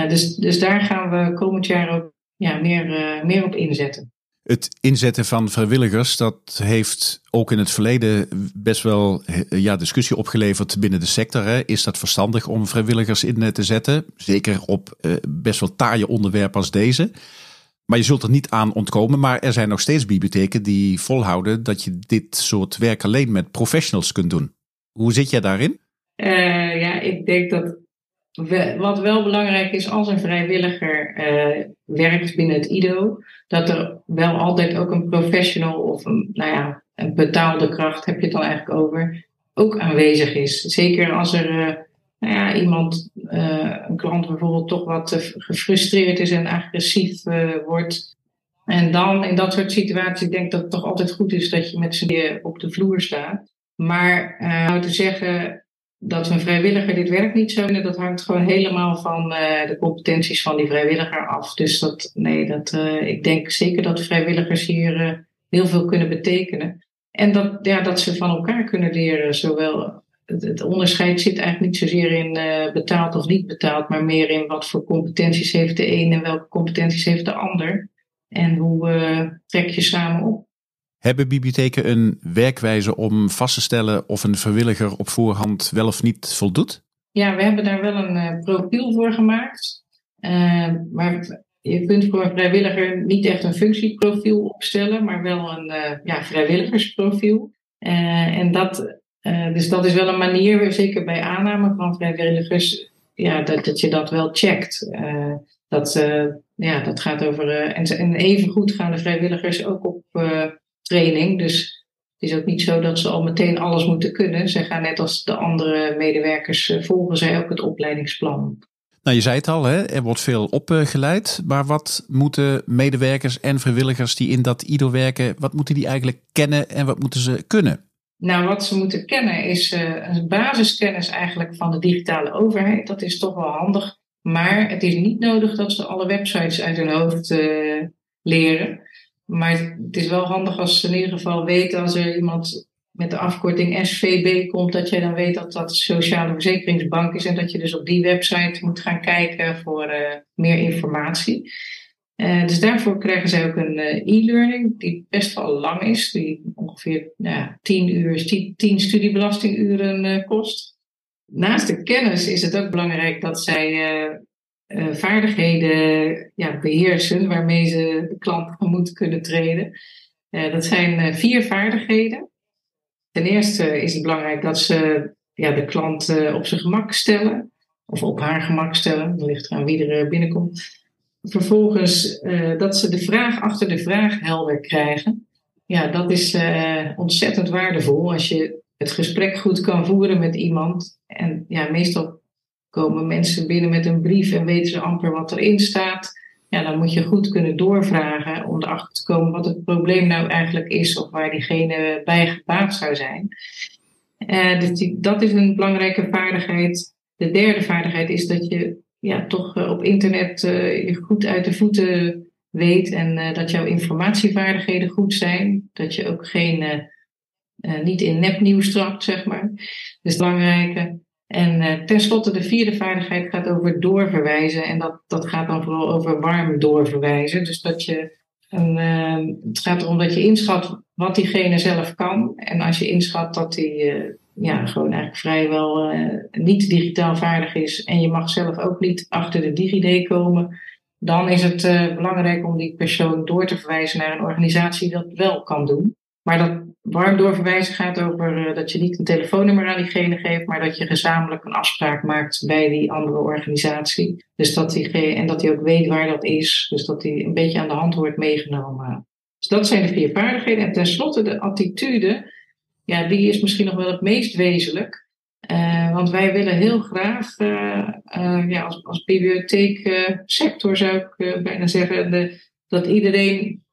dus, 0.08 0.36
dus 0.36 0.60
daar 0.60 0.80
gaan 0.80 1.10
we 1.10 1.34
komend 1.34 1.66
jaar 1.66 1.88
ook 1.88 2.12
ja, 2.36 2.60
meer, 2.60 2.86
meer 3.24 3.44
op 3.44 3.54
inzetten. 3.54 4.13
Het 4.44 4.76
inzetten 4.80 5.24
van 5.24 5.48
vrijwilligers, 5.48 6.16
dat 6.16 6.60
heeft 6.62 7.22
ook 7.30 7.52
in 7.52 7.58
het 7.58 7.70
verleden 7.70 8.28
best 8.54 8.82
wel 8.82 9.22
eh, 9.24 9.60
ja, 9.62 9.76
discussie 9.76 10.16
opgeleverd 10.16 10.80
binnen 10.80 11.00
de 11.00 11.06
sector. 11.06 11.44
Hè. 11.44 11.64
Is 11.66 11.82
dat 11.82 11.98
verstandig 11.98 12.46
om 12.46 12.66
vrijwilligers 12.66 13.24
in 13.24 13.52
te 13.52 13.62
zetten? 13.62 14.04
Zeker 14.16 14.60
op 14.66 14.96
eh, 15.00 15.12
best 15.28 15.60
wel 15.60 15.76
taaie 15.76 16.06
onderwerpen 16.08 16.60
als 16.60 16.70
deze. 16.70 17.10
Maar 17.84 17.98
je 17.98 18.04
zult 18.04 18.22
er 18.22 18.30
niet 18.30 18.50
aan 18.50 18.72
ontkomen. 18.72 19.18
Maar 19.18 19.38
er 19.38 19.52
zijn 19.52 19.68
nog 19.68 19.80
steeds 19.80 20.06
bibliotheken 20.06 20.62
die 20.62 21.00
volhouden 21.00 21.62
dat 21.62 21.82
je 21.84 21.98
dit 21.98 22.36
soort 22.36 22.76
werk 22.76 23.04
alleen 23.04 23.32
met 23.32 23.50
professionals 23.50 24.12
kunt 24.12 24.30
doen. 24.30 24.54
Hoe 24.92 25.12
zit 25.12 25.30
jij 25.30 25.40
daarin? 25.40 25.80
Uh, 26.16 26.80
ja, 26.80 27.00
ik 27.00 27.26
denk 27.26 27.50
dat 27.50 27.76
wat 28.78 28.98
wel 28.98 29.22
belangrijk 29.22 29.72
is 29.72 29.90
als 29.90 30.08
een 30.08 30.20
vrijwilliger 30.20 31.14
uh, 31.16 31.64
werkt 31.84 32.36
binnen 32.36 32.56
het 32.56 32.66
IDO, 32.66 33.18
dat 33.46 33.68
er 33.68 33.96
wel 34.06 34.36
altijd 34.36 34.76
ook 34.76 34.90
een 34.90 35.08
professional 35.08 35.82
of 35.82 36.04
een, 36.04 36.30
nou 36.32 36.50
ja, 36.50 36.82
een 36.94 37.14
betaalde 37.14 37.68
kracht, 37.68 38.04
heb 38.04 38.16
je 38.16 38.22
het 38.22 38.32
dan 38.32 38.42
eigenlijk 38.42 38.80
over, 38.80 39.26
ook 39.54 39.78
aanwezig 39.78 40.34
is. 40.34 40.60
Zeker 40.60 41.12
als 41.12 41.32
er 41.32 41.50
uh, 41.50 41.74
nou 42.18 42.34
ja, 42.34 42.54
iemand, 42.54 43.10
uh, 43.14 43.76
een 43.88 43.96
klant 43.96 44.26
bijvoorbeeld, 44.26 44.68
toch 44.68 44.84
wat 44.84 45.32
gefrustreerd 45.36 46.18
is 46.18 46.30
en 46.30 46.46
agressief 46.46 47.22
wordt. 47.66 48.16
En 48.64 48.92
dan 48.92 49.24
in 49.24 49.34
dat 49.34 49.52
soort 49.52 49.72
situaties 49.72 50.28
denk 50.28 50.44
ik 50.44 50.50
dat 50.50 50.60
het 50.60 50.70
toch 50.70 50.84
altijd 50.84 51.12
goed 51.12 51.32
is 51.32 51.50
dat 51.50 51.70
je 51.70 51.78
met 51.78 51.94
z'n 51.94 52.38
op 52.42 52.58
de 52.58 52.70
vloer 52.70 53.00
staat. 53.00 53.52
Maar 53.74 54.36
uh, 54.40 54.80
te 54.80 54.88
zeggen, 54.88 55.63
dat 56.06 56.30
een 56.30 56.40
vrijwilliger 56.40 56.94
dit 56.94 57.08
werk 57.08 57.34
niet 57.34 57.52
zou 57.52 57.66
kunnen, 57.66 57.82
dat 57.82 57.96
hangt 57.96 58.22
gewoon 58.22 58.46
helemaal 58.46 58.96
van 58.96 59.32
uh, 59.32 59.66
de 59.66 59.76
competenties 59.80 60.42
van 60.42 60.56
die 60.56 60.66
vrijwilliger 60.66 61.26
af. 61.26 61.54
Dus 61.54 61.80
dat, 61.80 62.10
nee, 62.14 62.46
dat, 62.46 62.72
uh, 62.72 63.08
ik 63.08 63.24
denk 63.24 63.50
zeker 63.50 63.82
dat 63.82 64.00
vrijwilligers 64.00 64.66
hier 64.66 65.00
uh, 65.00 65.12
heel 65.48 65.66
veel 65.66 65.84
kunnen 65.84 66.08
betekenen. 66.08 66.84
En 67.10 67.32
dat, 67.32 67.58
ja, 67.62 67.80
dat 67.80 68.00
ze 68.00 68.16
van 68.16 68.30
elkaar 68.30 68.64
kunnen 68.64 68.92
leren. 68.92 69.34
Zowel 69.34 70.02
het, 70.24 70.42
het 70.42 70.62
onderscheid 70.62 71.20
zit 71.20 71.38
eigenlijk 71.38 71.66
niet 71.66 71.76
zozeer 71.76 72.12
in 72.12 72.32
betaald 72.72 73.14
of 73.14 73.26
niet 73.26 73.46
betaald, 73.46 73.88
maar 73.88 74.04
meer 74.04 74.30
in 74.30 74.46
wat 74.46 74.68
voor 74.68 74.84
competenties 74.84 75.52
heeft 75.52 75.76
de 75.76 75.92
een 75.92 76.12
en 76.12 76.22
welke 76.22 76.48
competenties 76.48 77.04
heeft 77.04 77.24
de 77.24 77.34
ander. 77.34 77.88
En 78.28 78.56
hoe 78.56 79.40
trek 79.46 79.68
je 79.68 79.80
samen 79.80 80.22
op. 80.32 80.46
Hebben 81.04 81.28
bibliotheken 81.28 81.90
een 81.90 82.18
werkwijze 82.20 82.96
om 82.96 83.30
vast 83.30 83.54
te 83.54 83.60
stellen 83.60 84.08
of 84.08 84.24
een 84.24 84.36
vrijwilliger 84.36 84.96
op 84.96 85.08
voorhand 85.08 85.70
wel 85.74 85.86
of 85.86 86.02
niet 86.02 86.34
voldoet? 86.34 86.82
Ja, 87.10 87.36
we 87.36 87.42
hebben 87.42 87.64
daar 87.64 87.80
wel 87.80 87.94
een 87.94 88.16
uh, 88.16 88.38
profiel 88.38 88.92
voor 88.92 89.12
gemaakt. 89.12 89.84
Uh, 90.20 90.74
maar 90.92 91.42
je 91.60 91.86
kunt 91.86 92.04
voor 92.04 92.24
een 92.24 92.30
vrijwilliger 92.30 93.04
niet 93.04 93.26
echt 93.26 93.44
een 93.44 93.54
functieprofiel 93.54 94.40
opstellen, 94.40 95.04
maar 95.04 95.22
wel 95.22 95.50
een 95.50 95.70
uh, 95.70 95.98
ja, 96.04 96.22
vrijwilligersprofiel. 96.22 97.52
en 97.78 98.52
dat, 98.52 99.00
dus 99.52 99.68
dat 99.68 99.84
is 99.84 99.94
wel 99.94 100.08
een 100.08 100.18
manier, 100.18 100.72
zeker 100.72 101.04
bij 101.04 101.20
aanname 101.20 101.74
van 101.76 101.94
vrijwilligers, 101.94 102.92
ja, 103.14 103.42
dat, 103.42 103.64
dat 103.64 103.80
je 103.80 103.90
dat 103.90 104.10
wel 104.10 104.28
checkt. 104.32 104.90
dat, 105.68 105.92
ja, 106.54 106.82
dat 106.82 107.00
gaat 107.00 107.24
over. 107.24 107.48
en, 107.50 107.84
en 107.84 108.14
even 108.14 108.48
goed 108.48 108.72
gaan 108.72 108.90
de 108.90 108.98
vrijwilligers 108.98 109.64
ook 109.64 109.86
op 109.86 110.02
training. 110.88 111.38
Dus 111.38 111.84
het 112.18 112.30
is 112.30 112.36
ook 112.36 112.44
niet 112.44 112.62
zo 112.62 112.80
dat 112.80 112.98
ze 112.98 113.08
al 113.08 113.22
meteen 113.22 113.58
alles 113.58 113.86
moeten 113.86 114.12
kunnen. 114.12 114.48
Ze 114.48 114.64
gaan 114.64 114.82
net 114.82 115.00
als 115.00 115.24
de 115.24 115.36
andere 115.36 115.94
medewerkers 115.96 116.70
eh, 116.70 116.82
volgen 116.82 117.16
zij 117.16 117.38
ook 117.38 117.48
het 117.48 117.60
opleidingsplan. 117.60 118.58
Nou, 119.02 119.16
je 119.16 119.22
zei 119.22 119.36
het 119.36 119.48
al, 119.48 119.64
hè? 119.64 119.82
er 119.82 120.02
wordt 120.02 120.20
veel 120.20 120.44
opgeleid. 120.44 121.42
Maar 121.46 121.64
wat 121.64 122.04
moeten 122.08 122.62
medewerkers 122.66 123.40
en 123.40 123.60
vrijwilligers 123.60 124.14
die 124.14 124.28
in 124.28 124.42
dat 124.42 124.62
IDO 124.62 124.90
werken, 124.90 125.34
wat 125.38 125.52
moeten 125.52 125.74
die 125.74 125.86
eigenlijk 125.86 126.20
kennen 126.32 126.68
en 126.68 126.86
wat 126.86 126.98
moeten 126.98 127.20
ze 127.20 127.44
kunnen? 127.46 127.88
Nou, 128.16 128.46
wat 128.46 128.64
ze 128.64 128.76
moeten 128.76 129.06
kennen 129.06 129.44
is 129.44 129.72
uh, 129.72 130.08
een 130.08 130.28
basiskennis 130.28 131.08
eigenlijk 131.08 131.56
van 131.56 131.70
de 131.70 131.78
digitale 131.78 132.32
overheid. 132.32 132.86
Dat 132.86 133.02
is 133.02 133.18
toch 133.18 133.34
wel 133.34 133.50
handig. 133.50 133.96
Maar 134.20 134.70
het 134.70 134.82
is 134.82 134.94
niet 134.94 135.18
nodig 135.18 135.56
dat 135.56 135.72
ze 135.72 135.84
alle 135.84 136.06
websites 136.06 136.62
uit 136.62 136.76
hun 136.76 136.88
hoofd 136.88 137.30
uh, 137.30 137.86
leren. 138.22 138.80
Maar 139.24 139.76
het 139.82 139.96
is 139.96 140.08
wel 140.08 140.24
handig 140.24 140.58
als 140.58 140.80
ze 140.80 140.88
in 140.88 140.94
ieder 140.94 141.10
geval 141.10 141.44
weten 141.44 141.80
als 141.80 141.94
er 141.94 142.16
iemand 142.16 142.68
met 142.90 143.10
de 143.10 143.18
afkorting 143.18 143.86
SVB 143.86 144.48
komt, 144.48 144.72
dat 144.72 144.88
jij 144.88 145.00
dan 145.00 145.14
weet 145.14 145.34
dat 145.34 145.52
dat 145.52 145.68
de 145.68 145.74
Sociale 145.74 146.32
Verzekeringsbank 146.32 147.14
is 147.14 147.24
en 147.24 147.34
dat 147.34 147.50
je 147.50 147.58
dus 147.58 147.76
op 147.76 147.86
die 147.86 148.02
website 148.02 148.58
moet 148.60 148.80
gaan 148.80 149.00
kijken 149.00 149.56
voor 149.56 149.90
uh, 149.90 150.14
meer 150.34 150.58
informatie. 150.58 151.52
Uh, 152.16 152.46
dus 152.46 152.60
daarvoor 152.60 152.98
krijgen 152.98 153.28
zij 153.28 153.46
ook 153.46 153.56
een 153.56 153.78
uh, 153.78 154.06
e-learning 154.06 154.78
die 154.78 155.06
best 155.10 155.34
wel 155.34 155.58
lang 155.60 155.82
is, 155.82 156.10
die 156.10 156.52
ongeveer 156.54 157.12
nou, 157.16 157.50
10 157.62 157.88
uur, 157.88 158.26
10, 158.26 158.54
10 158.56 158.80
studiebelastinguren 158.80 160.24
kost. 160.24 160.78
Naast 161.32 161.66
de 161.66 161.82
kennis 161.82 162.28
is 162.28 162.42
het 162.42 162.56
ook 162.56 162.70
belangrijk 162.70 163.20
dat 163.20 163.40
zij 163.40 164.20
uh, 164.74 164.94
vaardigheden 164.94 166.30
ja, 166.34 166.58
beheersen 166.58 167.28
waarmee 167.28 167.66
ze 167.66 168.06
de 168.08 168.18
klant 168.18 168.60
moet 168.60 168.92
kunnen 168.92 169.22
treden. 169.22 169.72
Uh, 170.30 170.52
dat 170.52 170.64
zijn 170.64 170.98
uh, 170.98 171.14
vier 171.14 171.42
vaardigheden. 171.42 172.28
ten 173.10 173.24
eerste 173.24 173.82
is 173.82 173.94
het 173.94 174.02
belangrijk 174.02 174.42
dat 174.42 174.58
ze 174.58 175.10
ja, 175.34 175.50
de 175.50 175.64
klant 175.64 176.32
op 176.34 176.46
zijn 176.46 176.60
gemak 176.60 176.92
stellen. 176.92 177.52
Of 177.86 178.02
op 178.02 178.20
haar 178.20 178.40
gemak 178.40 178.74
stellen. 178.74 179.16
Dat 179.16 179.26
ligt 179.26 179.50
eraan 179.50 179.64
wie 179.64 179.86
er 179.86 180.08
binnenkomt. 180.08 180.82
Vervolgens 181.22 182.20
dat 182.58 182.76
ze 182.76 182.90
de 182.90 182.98
vraag 182.98 183.40
achter 183.40 183.68
de 183.68 183.78
vraag 183.78 184.20
helder 184.20 184.60
krijgen. 184.60 185.26
Ja, 185.66 185.86
dat 185.86 186.10
is 186.10 186.36
ontzettend 186.96 187.48
waardevol 187.48 188.12
als 188.12 188.28
je 188.28 188.62
het 188.76 188.90
gesprek 188.90 189.36
goed 189.36 189.60
kan 189.60 189.86
voeren 189.86 190.18
met 190.18 190.34
iemand. 190.34 190.98
En 191.06 191.44
ja, 191.48 191.70
meestal 191.70 192.20
komen 192.74 193.06
mensen 193.06 193.46
binnen 193.46 193.70
met 193.70 193.86
een 193.86 194.00
brief 194.00 194.32
en 194.32 194.44
weten 194.44 194.70
ze 194.70 194.80
amper 194.80 195.10
wat 195.10 195.32
erin 195.32 195.58
staat. 195.58 196.12
Ja, 196.48 196.62
dan 196.62 196.78
moet 196.78 196.92
je 196.92 197.02
goed 197.02 197.28
kunnen 197.28 197.56
doorvragen 197.56 198.46
om 198.46 198.62
erachter 198.62 198.92
te 198.92 199.04
komen 199.04 199.32
wat 199.32 199.44
het 199.44 199.64
probleem 199.64 200.06
nou 200.06 200.28
eigenlijk 200.28 200.68
is 200.68 200.98
of 200.98 201.10
waar 201.10 201.30
diegene 201.30 202.00
bij 202.04 202.26
gebaat 202.26 202.74
zou 202.74 202.96
zijn. 202.96 203.28
Uh, 204.26 204.60
dus 204.60 204.92
dat 204.96 205.22
is 205.22 205.32
een 205.32 205.54
belangrijke 205.54 206.08
vaardigheid. 206.10 206.94
De 207.16 207.30
derde 207.30 207.62
vaardigheid 207.62 208.10
is 208.10 208.26
dat 208.26 208.46
je 208.46 208.76
ja, 208.98 209.26
toch 209.26 209.56
uh, 209.56 209.70
op 209.70 209.82
internet 209.82 210.42
uh, 210.42 210.88
je 210.88 210.94
goed 210.94 211.26
uit 211.26 211.44
de 211.44 211.52
voeten 211.52 212.26
weet 212.50 212.90
en 212.92 213.34
dat 213.34 213.50
jouw 213.50 213.64
informatievaardigheden 213.64 214.88
goed 214.88 215.14
zijn. 215.14 215.70
Dat 215.72 215.94
je 215.94 216.08
ook 216.08 216.26
geen 216.26 216.88
niet 217.84 218.00
in 218.00 218.18
nepnieuws 218.18 218.72
trapt, 218.72 219.04
zeg 219.04 219.24
maar. 219.24 219.52
Dat 220.02 220.12
is 220.12 220.16
belangrijke. 220.16 221.02
En 221.34 221.60
uh, 221.60 221.84
tenslotte 221.84 222.30
de 222.30 222.42
vierde 222.42 222.76
vaardigheid 222.76 223.30
gaat 223.30 223.48
over 223.48 223.80
doorverwijzen. 223.80 224.64
En 224.64 224.78
dat, 224.78 225.02
dat 225.06 225.28
gaat 225.28 225.46
dan 225.46 225.62
vooral 225.62 225.92
over 225.92 226.20
warm 226.20 226.58
doorverwijzen. 226.58 227.44
Dus 227.44 227.60
dat 227.60 227.84
je 227.84 228.16
een, 228.48 228.76
uh, 228.76 229.48
het 229.48 229.58
gaat 229.58 229.82
erom 229.82 229.98
dat 229.98 230.14
je 230.14 230.24
inschat 230.24 230.80
wat 230.94 231.14
diegene 231.14 231.58
zelf 231.58 231.94
kan. 231.94 232.32
En 232.36 232.60
als 232.60 232.78
je 232.78 232.88
inschat 232.88 233.34
dat 233.34 233.56
hij 233.56 234.16
ja, 234.34 234.66
gewoon 234.66 234.92
eigenlijk 234.92 235.16
vrijwel 235.16 235.92
niet 236.30 236.68
digitaal 236.68 237.16
vaardig 237.16 237.54
is. 237.54 237.84
En 237.84 238.00
je 238.00 238.08
mag 238.08 238.30
zelf 238.30 238.58
ook 238.58 238.80
niet 238.80 239.06
achter 239.08 239.40
de 239.40 239.52
DigiD 239.52 240.08
komen. 240.08 240.58
Dan 240.98 241.28
is 241.28 241.42
het 241.42 241.62
belangrijk 241.96 242.46
om 242.46 242.56
die 242.56 242.74
persoon 242.74 243.24
door 243.24 243.46
te 243.46 243.58
verwijzen 243.58 243.98
naar 243.98 244.12
een 244.12 244.24
organisatie 244.24 244.88
die 244.88 244.98
dat 244.98 245.12
wel 245.12 245.42
kan 245.42 245.66
doen. 245.66 245.96
Maar 246.24 246.38
dat 246.38 246.62
warm 246.82 247.16
doorverwijzen 247.16 247.74
gaat 247.74 248.00
over 248.00 248.48
uh, 248.48 248.54
dat 248.54 248.72
je 248.72 248.78
niet 248.78 248.98
een 248.98 249.04
telefoonnummer 249.04 249.66
aan 249.66 249.82
diegene 249.82 250.16
geeft, 250.16 250.46
maar 250.46 250.60
dat 250.60 250.76
je 250.76 250.86
gezamenlijk 250.86 251.44
een 251.44 251.52
afspraak 251.52 252.02
maakt 252.02 252.46
bij 252.46 252.68
die 252.68 252.92
andere 252.92 253.18
organisatie. 253.18 254.24
Dus 254.36 254.54
dat 254.54 254.70
die, 254.70 254.90
en 254.90 255.26
dat 255.26 255.42
hij 255.42 255.50
ook 255.50 255.62
weet 255.62 255.86
waar 255.86 256.06
dat 256.06 256.24
is. 256.24 256.66
Dus 256.70 256.84
dat 256.84 257.02
hij 257.02 257.24
een 257.24 257.34
beetje 257.34 257.60
aan 257.60 257.68
de 257.68 257.74
hand 257.74 257.94
wordt 257.94 258.16
meegenomen. 258.16 259.06
Dus 259.38 259.48
dat 259.48 259.66
zijn 259.66 259.86
de 259.86 259.92
vier 259.92 260.10
vaardigheden. 260.12 260.64
En 260.64 260.72
tenslotte 260.72 261.22
de 261.22 261.40
attitude. 261.40 262.32
Ja, 262.84 263.08
die 263.08 263.28
is 263.28 263.40
misschien 263.40 263.66
nog 263.66 263.74
wel 263.74 263.90
het 263.90 264.00
meest 264.00 264.36
wezenlijk. 264.36 265.08
Uh, 265.50 265.92
want 265.92 266.10
wij 266.10 266.32
willen 266.32 266.56
heel 266.56 266.80
graag, 266.80 267.38
uh, 267.38 268.48
ja, 268.48 268.62
als, 268.62 268.84
als 268.84 269.04
bibliotheeksector 269.04 270.76
zou 270.76 270.96
ik 270.96 271.42
bijna 271.42 271.66
zeggen, 271.66 272.30
dat 272.68 272.86
iedereen 272.86 273.63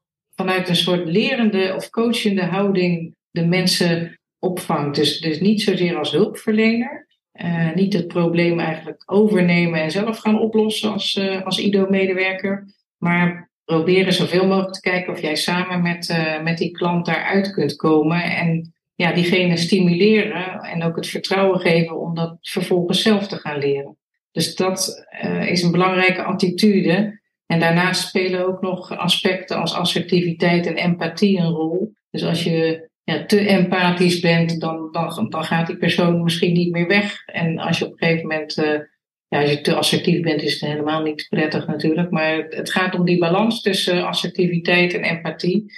vanuit 0.42 0.68
een 0.68 0.76
soort 0.76 1.04
lerende 1.04 1.72
of 1.76 1.90
coachende 1.90 2.44
houding 2.44 3.14
de 3.30 3.46
mensen 3.46 4.18
opvangt. 4.38 4.96
Dus, 4.96 5.20
dus 5.20 5.40
niet 5.40 5.62
zozeer 5.62 5.96
als 5.96 6.10
hulpverlener. 6.10 7.06
Uh, 7.42 7.74
niet 7.74 7.92
het 7.92 8.08
probleem 8.08 8.60
eigenlijk 8.60 9.02
overnemen 9.06 9.80
en 9.80 9.90
zelf 9.90 10.18
gaan 10.18 10.40
oplossen 10.40 10.92
als, 10.92 11.16
uh, 11.16 11.42
als 11.42 11.58
IDO-medewerker. 11.58 12.74
Maar 12.98 13.50
proberen 13.64 14.12
zoveel 14.12 14.46
mogelijk 14.46 14.74
te 14.74 14.80
kijken 14.80 15.12
of 15.12 15.20
jij 15.20 15.36
samen 15.36 15.82
met, 15.82 16.08
uh, 16.08 16.42
met 16.42 16.58
die 16.58 16.70
klant 16.70 17.06
daaruit 17.06 17.52
kunt 17.52 17.76
komen. 17.76 18.22
En 18.22 18.72
ja, 18.94 19.12
diegene 19.12 19.56
stimuleren 19.56 20.60
en 20.60 20.82
ook 20.82 20.96
het 20.96 21.06
vertrouwen 21.06 21.60
geven 21.60 22.00
om 22.00 22.14
dat 22.14 22.36
vervolgens 22.40 23.02
zelf 23.02 23.28
te 23.28 23.36
gaan 23.36 23.58
leren. 23.58 23.96
Dus 24.32 24.54
dat 24.54 25.06
is 25.46 25.62
een 25.62 25.72
belangrijke 25.72 26.22
attitude 26.22 27.20
en 27.52 27.60
daarnaast 27.60 28.08
spelen 28.08 28.46
ook 28.46 28.60
nog 28.60 28.96
aspecten 28.96 29.56
als 29.56 29.74
assertiviteit 29.74 30.66
en 30.66 30.76
empathie 30.76 31.38
een 31.38 31.50
rol. 31.50 31.92
Dus 32.10 32.24
als 32.24 32.44
je 32.44 32.88
ja, 33.04 33.24
te 33.24 33.46
empathisch 33.46 34.20
bent, 34.20 34.60
dan, 34.60 34.88
dan, 34.92 35.26
dan 35.28 35.44
gaat 35.44 35.66
die 35.66 35.76
persoon 35.76 36.22
misschien 36.22 36.52
niet 36.52 36.72
meer 36.72 36.86
weg. 36.86 37.24
En 37.26 37.58
als 37.58 37.78
je 37.78 37.84
op 37.84 37.90
een 37.90 37.98
gegeven 37.98 38.28
moment, 38.28 38.58
uh, 38.58 38.78
ja, 39.28 39.40
als 39.40 39.50
je 39.50 39.60
te 39.60 39.74
assertief 39.74 40.22
bent, 40.22 40.42
is 40.42 40.60
het 40.60 40.70
helemaal 40.70 41.02
niet 41.02 41.26
prettig 41.28 41.66
natuurlijk. 41.66 42.10
Maar 42.10 42.46
het 42.48 42.72
gaat 42.72 42.94
om 42.94 43.04
die 43.04 43.18
balans 43.18 43.62
tussen 43.62 44.06
assertiviteit 44.06 44.94
en 44.94 45.02
empathie. 45.02 45.72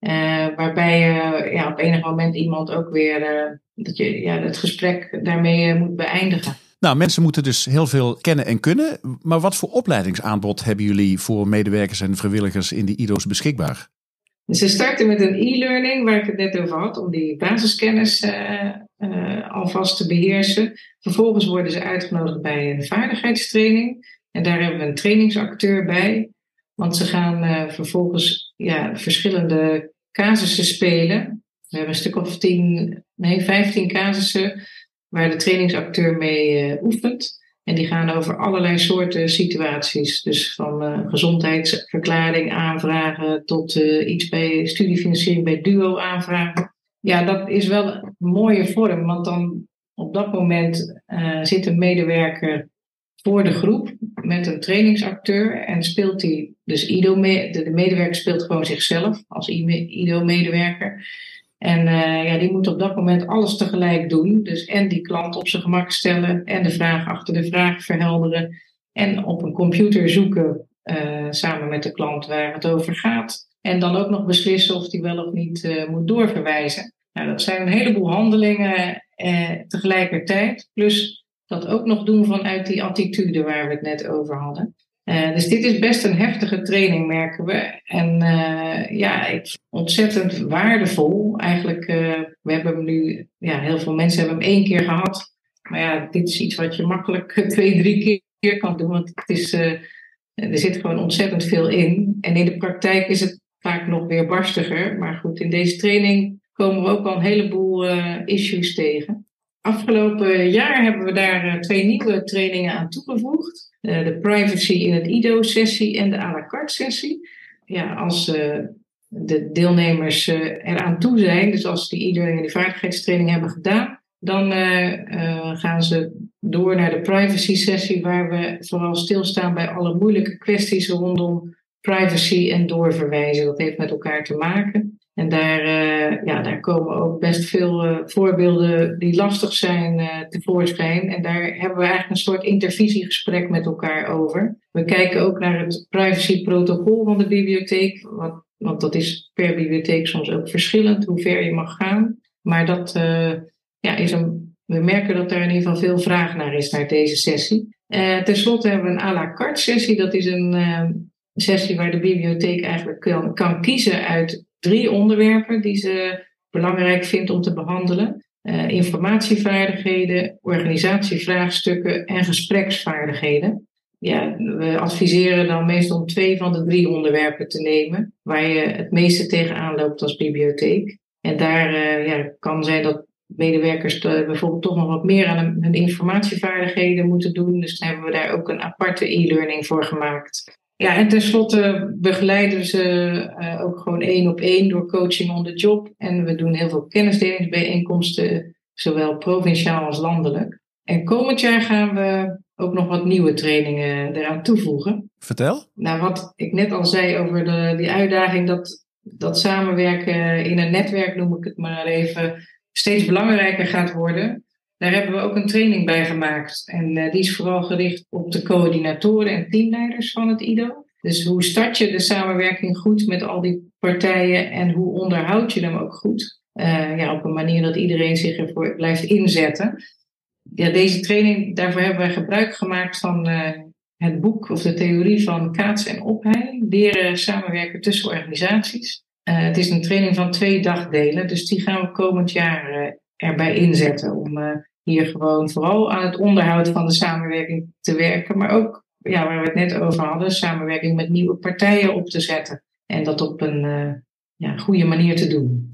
Uh, 0.00 0.46
waarbij 0.56 1.00
je 1.00 1.50
ja, 1.52 1.68
op 1.70 1.78
enig 1.78 2.00
moment 2.00 2.34
iemand 2.34 2.70
ook 2.70 2.90
weer, 2.90 3.20
dat 3.74 3.96
je 3.96 4.20
ja, 4.20 4.40
het 4.40 4.56
gesprek 4.56 5.18
daarmee 5.22 5.74
moet 5.74 5.96
beëindigen. 5.96 6.52
Nou, 6.78 6.96
mensen 6.96 7.22
moeten 7.22 7.42
dus 7.42 7.64
heel 7.64 7.86
veel 7.86 8.16
kennen 8.16 8.46
en 8.46 8.60
kunnen. 8.60 9.00
Maar 9.22 9.40
wat 9.40 9.56
voor 9.56 9.68
opleidingsaanbod 9.68 10.64
hebben 10.64 10.84
jullie 10.84 11.18
voor 11.18 11.48
medewerkers 11.48 12.00
en 12.00 12.16
vrijwilligers 12.16 12.72
in 12.72 12.84
die 12.84 12.96
IDO's 12.96 13.26
beschikbaar? 13.26 13.88
Ze 14.48 14.68
starten 14.68 15.06
met 15.06 15.20
een 15.20 15.34
e-learning, 15.34 16.04
waar 16.04 16.18
ik 16.18 16.26
het 16.26 16.36
net 16.36 16.58
over 16.58 16.78
had, 16.78 16.96
om 16.96 17.10
die 17.10 17.36
basiskennis 17.36 18.22
uh, 18.22 18.70
uh, 18.98 19.50
alvast 19.50 19.96
te 19.96 20.06
beheersen. 20.06 20.72
Vervolgens 21.00 21.46
worden 21.46 21.72
ze 21.72 21.82
uitgenodigd 21.82 22.42
bij 22.42 22.70
een 22.70 22.86
vaardigheidstraining. 22.86 24.16
En 24.30 24.42
daar 24.42 24.60
hebben 24.62 24.80
we 24.80 24.86
een 24.86 24.94
trainingsacteur 24.94 25.84
bij. 25.84 26.28
Want 26.74 26.96
ze 26.96 27.04
gaan 27.04 27.44
uh, 27.44 27.68
vervolgens 27.68 28.52
ja, 28.56 28.96
verschillende 28.96 29.92
casussen 30.12 30.64
spelen. 30.64 31.42
We 31.68 31.76
hebben 31.76 31.94
een 31.94 32.00
stuk 32.00 32.16
of 32.16 32.38
tien, 32.38 33.04
nee, 33.14 33.40
vijftien 33.40 33.88
casussen 33.88 34.66
waar 35.08 35.30
de 35.30 35.36
trainingsacteur 35.36 36.16
mee 36.16 36.72
uh, 36.72 36.82
oefent. 36.82 37.36
En 37.64 37.74
die 37.74 37.86
gaan 37.86 38.10
over 38.10 38.36
allerlei 38.36 38.78
soorten 38.78 39.28
situaties. 39.28 40.22
Dus 40.22 40.54
van 40.54 40.82
uh, 40.82 41.08
gezondheidsverklaring 41.08 42.52
aanvragen 42.52 43.44
tot 43.44 43.74
uh, 43.76 44.08
iets 44.08 44.28
bij 44.28 44.66
studiefinanciering 44.66 45.44
bij 45.44 45.60
Duo 45.60 45.98
aanvragen. 45.98 46.74
Ja, 47.00 47.24
dat 47.24 47.48
is 47.48 47.66
wel 47.66 47.86
een 47.94 48.14
mooie 48.18 48.66
vorm, 48.66 49.04
want 49.04 49.24
dan 49.24 49.66
op 49.94 50.14
dat 50.14 50.32
moment 50.32 51.00
zit 51.42 51.66
een 51.66 51.78
medewerker 51.78 52.68
voor 53.22 53.44
de 53.44 53.52
groep 53.52 53.94
met 54.22 54.46
een 54.46 54.60
trainingsacteur 54.60 55.64
en 55.64 55.82
speelt 55.82 56.22
hij, 56.22 56.52
dus 56.64 56.86
IDO, 56.86 57.14
de 57.14 57.70
medewerker 57.72 58.14
speelt 58.14 58.42
gewoon 58.42 58.66
zichzelf 58.66 59.22
als 59.28 59.48
IDO-medewerker. 59.48 61.06
En 61.58 61.86
uh, 61.86 62.24
ja, 62.24 62.38
die 62.38 62.52
moet 62.52 62.66
op 62.66 62.78
dat 62.78 62.96
moment 62.96 63.26
alles 63.26 63.56
tegelijk 63.56 64.08
doen. 64.08 64.42
Dus 64.42 64.64
en 64.64 64.88
die 64.88 65.00
klant 65.00 65.36
op 65.36 65.48
zijn 65.48 65.62
gemak 65.62 65.90
stellen 65.90 66.44
en 66.44 66.62
de 66.62 66.70
vraag 66.70 67.06
achter 67.06 67.34
de 67.34 67.44
vraag 67.44 67.84
verhelderen. 67.84 68.56
En 68.92 69.24
op 69.24 69.42
een 69.42 69.52
computer 69.52 70.08
zoeken 70.08 70.68
uh, 70.84 71.26
samen 71.30 71.68
met 71.68 71.82
de 71.82 71.92
klant 71.92 72.26
waar 72.26 72.54
het 72.54 72.66
over 72.66 72.96
gaat. 72.96 73.46
En 73.60 73.80
dan 73.80 73.96
ook 73.96 74.08
nog 74.08 74.24
beslissen 74.24 74.74
of 74.74 74.88
die 74.88 75.02
wel 75.02 75.24
of 75.24 75.32
niet 75.32 75.64
uh, 75.64 75.88
moet 75.88 76.08
doorverwijzen. 76.08 76.92
Nou, 77.12 77.28
dat 77.28 77.42
zijn 77.42 77.62
een 77.62 77.72
heleboel 77.72 78.10
handelingen 78.10 79.02
tegelijkertijd. 79.68 80.70
Plus 80.74 81.24
dat 81.46 81.66
ook 81.66 81.86
nog 81.86 82.04
doen 82.04 82.24
vanuit 82.24 82.66
die 82.66 82.82
attitude 82.82 83.42
waar 83.42 83.68
we 83.68 83.74
het 83.74 83.82
net 83.82 84.06
over 84.06 84.36
hadden. 84.36 84.74
Uh, 85.08 85.34
dus 85.34 85.48
dit 85.48 85.64
is 85.64 85.78
best 85.78 86.04
een 86.04 86.16
heftige 86.16 86.62
training, 86.62 87.06
merken 87.06 87.44
we. 87.44 87.80
En 87.84 88.22
uh, 88.22 88.98
ja, 88.98 89.40
ontzettend 89.68 90.38
waardevol. 90.38 91.36
Eigenlijk, 91.36 91.88
uh, 91.88 92.20
we 92.42 92.52
hebben 92.52 92.74
hem 92.74 92.84
nu, 92.84 93.28
ja, 93.38 93.60
heel 93.60 93.78
veel 93.78 93.94
mensen 93.94 94.18
hebben 94.20 94.38
hem 94.38 94.52
één 94.52 94.64
keer 94.64 94.82
gehad. 94.82 95.36
Maar 95.68 95.80
ja, 95.80 96.08
dit 96.10 96.28
is 96.28 96.40
iets 96.40 96.54
wat 96.54 96.76
je 96.76 96.86
makkelijk 96.86 97.32
twee, 97.48 97.78
drie 97.78 98.24
keer 98.38 98.58
kan 98.58 98.76
doen. 98.76 98.88
Want 98.88 99.12
het 99.14 99.28
is, 99.28 99.52
er 99.52 100.58
zit 100.58 100.76
gewoon 100.76 100.98
ontzettend 100.98 101.44
veel 101.44 101.68
in. 101.68 102.18
En 102.20 102.36
in 102.36 102.44
de 102.44 102.56
praktijk 102.56 103.08
is 103.08 103.20
het 103.20 103.40
vaak 103.58 103.86
nog 103.86 104.06
weer 104.06 104.26
barstiger. 104.26 104.98
Maar 104.98 105.14
goed, 105.14 105.40
in 105.40 105.50
deze 105.50 105.76
training 105.76 106.42
komen 106.52 106.82
we 106.82 106.88
ook 106.88 107.06
al 107.06 107.16
een 107.16 107.22
heleboel 107.22 107.86
issues 108.24 108.74
tegen. 108.74 109.27
Afgelopen 109.60 110.50
jaar 110.50 110.82
hebben 110.82 111.04
we 111.04 111.12
daar 111.12 111.60
twee 111.60 111.84
nieuwe 111.84 112.24
trainingen 112.24 112.72
aan 112.72 112.88
toegevoegd. 112.88 113.76
Eh, 113.80 114.04
de 114.04 114.18
privacy 114.18 114.72
in 114.72 114.94
het 114.94 115.06
IDO-sessie 115.06 115.98
en 115.98 116.10
de 116.10 116.18
à 116.18 116.32
la 116.32 116.46
carte 116.46 116.74
sessie. 116.74 117.28
Ja, 117.64 117.94
als 117.94 118.28
uh, 118.28 118.58
de 119.08 119.52
deelnemers 119.52 120.26
eraan 120.26 120.98
toe 120.98 121.18
zijn, 121.18 121.50
dus 121.50 121.66
als 121.66 121.88
die 121.88 122.08
IDO 122.08 122.22
en 122.22 122.40
die 122.40 122.50
vaardigheidstraining 122.50 123.30
hebben 123.30 123.50
gedaan, 123.50 124.00
dan 124.18 124.52
gaan 125.56 125.82
ze 125.82 126.28
door 126.40 126.76
naar 126.76 126.90
de 126.90 127.00
privacy 127.00 127.54
sessie, 127.54 128.02
waar 128.02 128.30
we 128.30 128.56
vooral 128.60 128.94
stilstaan 128.94 129.54
bij 129.54 129.68
alle 129.68 129.94
moeilijke 129.94 130.36
kwesties 130.36 130.88
rondom 130.88 131.56
privacy 131.80 132.50
en 132.50 132.66
doorverwijzen. 132.66 133.44
Dat 133.44 133.58
heeft 133.58 133.78
met 133.78 133.90
elkaar 133.90 134.24
te 134.24 134.34
maken. 134.34 134.97
En 135.18 135.28
daar, 135.28 135.64
uh, 135.64 136.24
ja, 136.24 136.42
daar 136.42 136.60
komen 136.60 136.96
ook 136.96 137.20
best 137.20 137.44
veel 137.44 137.86
uh, 137.86 137.98
voorbeelden 138.04 138.98
die 138.98 139.16
lastig 139.16 139.52
zijn 139.52 139.98
uh, 139.98 140.20
tevoorschijn. 140.28 141.08
En 141.08 141.22
daar 141.22 141.42
hebben 141.42 141.78
we 141.78 141.84
eigenlijk 141.84 142.10
een 142.10 142.16
soort 142.16 142.44
intervisiegesprek 142.44 143.48
met 143.48 143.66
elkaar 143.66 144.06
over. 144.06 144.58
We 144.70 144.84
kijken 144.84 145.20
ook 145.20 145.38
naar 145.38 145.60
het 145.60 145.86
privacyprotocol 145.88 147.04
van 147.04 147.18
de 147.18 147.26
bibliotheek. 147.26 148.08
Want 148.56 148.80
dat 148.80 148.94
is 148.94 149.30
per 149.34 149.54
bibliotheek 149.54 150.06
soms 150.06 150.30
ook 150.30 150.48
verschillend 150.48 151.04
hoe 151.04 151.20
ver 151.20 151.44
je 151.44 151.52
mag 151.52 151.76
gaan. 151.76 152.16
Maar 152.40 152.66
dat 152.66 152.92
ja, 153.80 153.96
is 153.96 154.12
een, 154.12 154.56
we 154.64 154.78
merken 154.78 155.16
dat 155.16 155.32
er 155.32 155.42
in 155.42 155.50
ieder 155.50 155.62
geval 155.62 155.76
veel 155.76 155.98
vraag 155.98 156.36
naar 156.36 156.54
is 156.54 156.70
naar 156.70 156.88
deze 156.88 157.16
sessie. 157.16 157.76
Ten 158.24 158.36
slotte 158.36 158.68
hebben 158.68 158.86
we 158.86 158.92
een 158.92 159.06
à 159.06 159.12
la 159.12 159.32
carte 159.32 159.60
sessie. 159.60 159.96
Dat 159.96 160.14
is 160.14 160.26
een 160.26 161.10
sessie 161.34 161.76
waar 161.76 161.90
de 161.90 162.00
bibliotheek 162.00 162.62
eigenlijk 162.62 163.00
kan, 163.00 163.34
kan 163.34 163.60
kiezen 163.60 164.06
uit 164.06 164.46
drie 164.58 164.90
onderwerpen 164.90 165.60
die 165.60 165.76
ze 165.76 166.26
belangrijk 166.50 167.04
vindt 167.04 167.30
om 167.30 167.40
te 167.40 167.52
behandelen. 167.52 168.26
Uh, 168.42 168.68
informatievaardigheden, 168.68 170.38
organisatievraagstukken 170.40 172.04
en 172.04 172.24
gespreksvaardigheden. 172.24 173.68
Ja, 173.98 174.36
we 174.36 174.78
adviseren 174.78 175.46
dan 175.46 175.66
meestal 175.66 175.98
om 175.98 176.06
twee 176.06 176.36
van 176.36 176.52
de 176.52 176.64
drie 176.64 176.88
onderwerpen 176.88 177.48
te 177.48 177.60
nemen 177.60 178.14
waar 178.22 178.46
je 178.46 178.60
het 178.60 178.90
meeste 178.90 179.26
tegenaan 179.26 179.74
loopt 179.74 180.02
als 180.02 180.16
bibliotheek. 180.16 180.98
En 181.20 181.36
daar 181.36 181.72
uh, 181.72 182.06
ja, 182.06 182.32
kan 182.38 182.64
zijn 182.64 182.82
dat 182.82 183.06
medewerkers 183.26 183.98
bijvoorbeeld 183.98 184.62
toch 184.62 184.76
nog 184.76 184.86
wat 184.86 185.04
meer 185.04 185.26
aan 185.26 185.56
hun 185.60 185.72
informatievaardigheden 185.72 187.08
moeten 187.08 187.32
doen. 187.32 187.60
Dus 187.60 187.78
dan 187.78 187.88
hebben 187.88 188.06
we 188.06 188.12
daar 188.12 188.30
ook 188.30 188.48
een 188.48 188.62
aparte 188.62 189.14
e-learning 189.14 189.66
voor 189.66 189.84
gemaakt. 189.84 190.58
Ja, 190.80 190.96
en 190.96 191.08
tenslotte 191.08 191.94
begeleiden 191.96 192.64
ze 192.64 192.82
uh, 193.38 193.64
ook 193.64 193.78
gewoon 193.78 194.00
één 194.00 194.28
op 194.28 194.40
één 194.40 194.68
door 194.68 194.86
coaching 194.86 195.30
on 195.30 195.44
the 195.44 195.54
job. 195.54 195.92
En 195.96 196.24
we 196.24 196.34
doen 196.34 196.54
heel 196.54 196.68
veel 196.68 196.86
kennisdelingsbijeenkomsten, 196.86 198.56
zowel 198.72 199.16
provinciaal 199.16 199.86
als 199.86 199.98
landelijk. 199.98 200.60
En 200.84 201.04
komend 201.04 201.40
jaar 201.40 201.60
gaan 201.60 201.94
we 201.94 202.38
ook 202.56 202.72
nog 202.72 202.86
wat 202.86 203.04
nieuwe 203.04 203.32
trainingen 203.32 204.16
eraan 204.16 204.42
toevoegen. 204.42 205.10
Vertel. 205.18 205.64
Nou, 205.74 206.00
wat 206.00 206.32
ik 206.36 206.52
net 206.52 206.72
al 206.72 206.84
zei 206.84 207.16
over 207.16 207.44
de, 207.44 207.74
die 207.76 207.90
uitdaging 207.90 208.46
dat, 208.46 208.84
dat 209.00 209.38
samenwerken 209.38 210.44
in 210.44 210.58
een 210.58 210.70
netwerk, 210.70 211.16
noem 211.16 211.36
ik 211.36 211.44
het 211.44 211.56
maar 211.56 211.86
even, 211.86 212.48
steeds 212.72 213.04
belangrijker 213.04 213.66
gaat 213.66 213.92
worden. 213.92 214.44
Daar 214.78 214.92
hebben 214.92 215.14
we 215.14 215.20
ook 215.20 215.36
een 215.36 215.46
training 215.46 215.86
bij 215.86 216.06
gemaakt. 216.06 216.62
En 216.66 216.96
uh, 216.96 217.10
die 217.10 217.20
is 217.20 217.36
vooral 217.36 217.62
gericht 217.62 218.06
op 218.08 218.32
de 218.32 218.42
coördinatoren 218.42 219.32
en 219.32 219.50
teamleiders 219.50 220.12
van 220.12 220.28
het 220.28 220.40
IDO. 220.40 220.84
Dus 221.00 221.24
hoe 221.24 221.42
start 221.42 221.78
je 221.78 221.90
de 221.90 222.00
samenwerking 222.00 222.78
goed 222.78 223.06
met 223.06 223.22
al 223.22 223.40
die 223.40 223.72
partijen 223.78 224.50
en 224.50 224.70
hoe 224.70 225.00
onderhoud 225.00 225.52
je 225.52 225.60
hem 225.60 225.76
ook 225.76 225.94
goed? 225.94 226.40
Uh, 226.54 226.98
ja, 226.98 227.14
op 227.14 227.24
een 227.24 227.32
manier 227.32 227.62
dat 227.62 227.76
iedereen 227.76 228.16
zich 228.16 228.36
ervoor 228.36 228.76
blijft 228.76 229.04
inzetten. 229.04 229.84
Ja, 230.54 230.70
deze 230.70 231.00
training, 231.00 231.56
daarvoor 231.56 231.80
hebben 231.80 232.06
wij 232.06 232.12
gebruik 232.12 232.54
gemaakt 232.54 232.98
van 232.98 233.28
uh, 233.28 233.50
het 233.96 234.20
boek 234.20 234.50
of 234.50 234.62
de 234.62 234.74
theorie 234.74 235.22
van 235.22 235.52
Kaats 235.52 235.86
en 235.86 236.02
Ophei. 236.02 236.66
Leren 236.68 237.16
samenwerken 237.16 237.80
tussen 237.80 238.10
organisaties. 238.10 239.04
het 239.22 239.56
is 239.56 239.70
een 239.70 239.82
training 239.82 240.14
van 240.14 240.30
twee 240.30 240.62
dagdelen, 240.62 241.26
dus 241.26 241.46
die 241.46 241.60
gaan 241.60 241.80
we 241.80 241.92
komend 241.92 242.32
jaar 242.32 242.96
erbij 243.16 243.54
inzetten. 243.54 244.16
Om 244.16 244.38
hier 244.88 245.06
gewoon 245.06 245.50
vooral 245.50 245.92
aan 245.92 246.06
het 246.06 246.18
onderhoud 246.18 246.68
van 246.68 246.86
de 246.86 246.92
samenwerking 246.92 247.72
te 247.80 247.96
werken. 247.96 248.38
Maar 248.38 248.50
ook, 248.50 248.84
ja, 248.98 249.24
waar 249.24 249.40
we 249.40 249.46
het 249.46 249.54
net 249.54 249.74
over 249.74 250.04
hadden, 250.04 250.30
samenwerking 250.30 250.96
met 250.96 251.08
nieuwe 251.08 251.36
partijen 251.36 251.94
op 251.94 252.06
te 252.06 252.20
zetten. 252.20 252.62
En 252.86 253.04
dat 253.04 253.20
op 253.20 253.40
een 253.40 253.64
uh, 253.64 253.92
ja, 254.36 254.56
goede 254.56 254.84
manier 254.84 255.16
te 255.16 255.26
doen. 255.26 255.70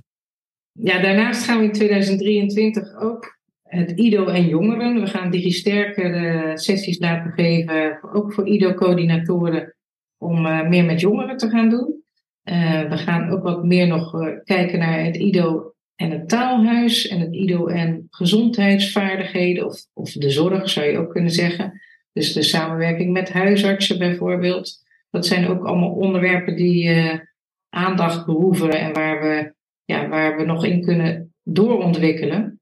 Ja, 0.72 1.02
daarnaast 1.02 1.44
gaan 1.44 1.58
we 1.58 1.64
in 1.64 1.72
2023 1.72 2.94
ook 3.00 3.38
het 3.62 3.90
IDO 3.90 4.26
en 4.26 4.46
jongeren. 4.46 5.00
We 5.00 5.06
gaan 5.06 5.30
DigiSterker 5.30 6.12
de 6.12 6.50
sessies 6.54 6.98
laten 6.98 7.32
geven, 7.32 7.98
ook 8.12 8.32
voor 8.32 8.48
IDO-coördinatoren, 8.48 9.76
om 10.18 10.46
uh, 10.46 10.68
meer 10.68 10.84
met 10.84 11.00
jongeren 11.00 11.36
te 11.36 11.48
gaan 11.48 11.68
doen. 11.68 12.02
Uh, 12.44 12.88
we 12.88 12.96
gaan 12.96 13.30
ook 13.30 13.42
wat 13.42 13.64
meer 13.64 13.86
nog 13.86 14.12
kijken 14.44 14.78
naar 14.78 15.04
het 15.04 15.16
IDO 15.16 15.73
en 15.96 16.10
het 16.10 16.28
taalhuis 16.28 17.08
en 17.08 17.20
het 17.20 17.32
IDO 17.34 17.66
en 17.66 18.06
gezondheidsvaardigheden 18.10 19.66
of, 19.66 19.86
of 19.92 20.12
de 20.12 20.30
zorg 20.30 20.68
zou 20.70 20.86
je 20.86 20.98
ook 20.98 21.10
kunnen 21.10 21.30
zeggen. 21.30 21.80
Dus 22.12 22.32
de 22.32 22.42
samenwerking 22.42 23.12
met 23.12 23.32
huisartsen 23.32 23.98
bijvoorbeeld. 23.98 24.82
Dat 25.10 25.26
zijn 25.26 25.48
ook 25.48 25.64
allemaal 25.64 25.92
onderwerpen 25.92 26.56
die 26.56 26.84
uh, 26.84 27.18
aandacht 27.68 28.26
behoeven 28.26 28.70
en 28.70 28.92
waar 28.92 29.20
we, 29.22 29.54
ja, 29.84 30.08
waar 30.08 30.36
we 30.36 30.44
nog 30.44 30.64
in 30.64 30.82
kunnen 30.82 31.34
doorontwikkelen. 31.42 32.53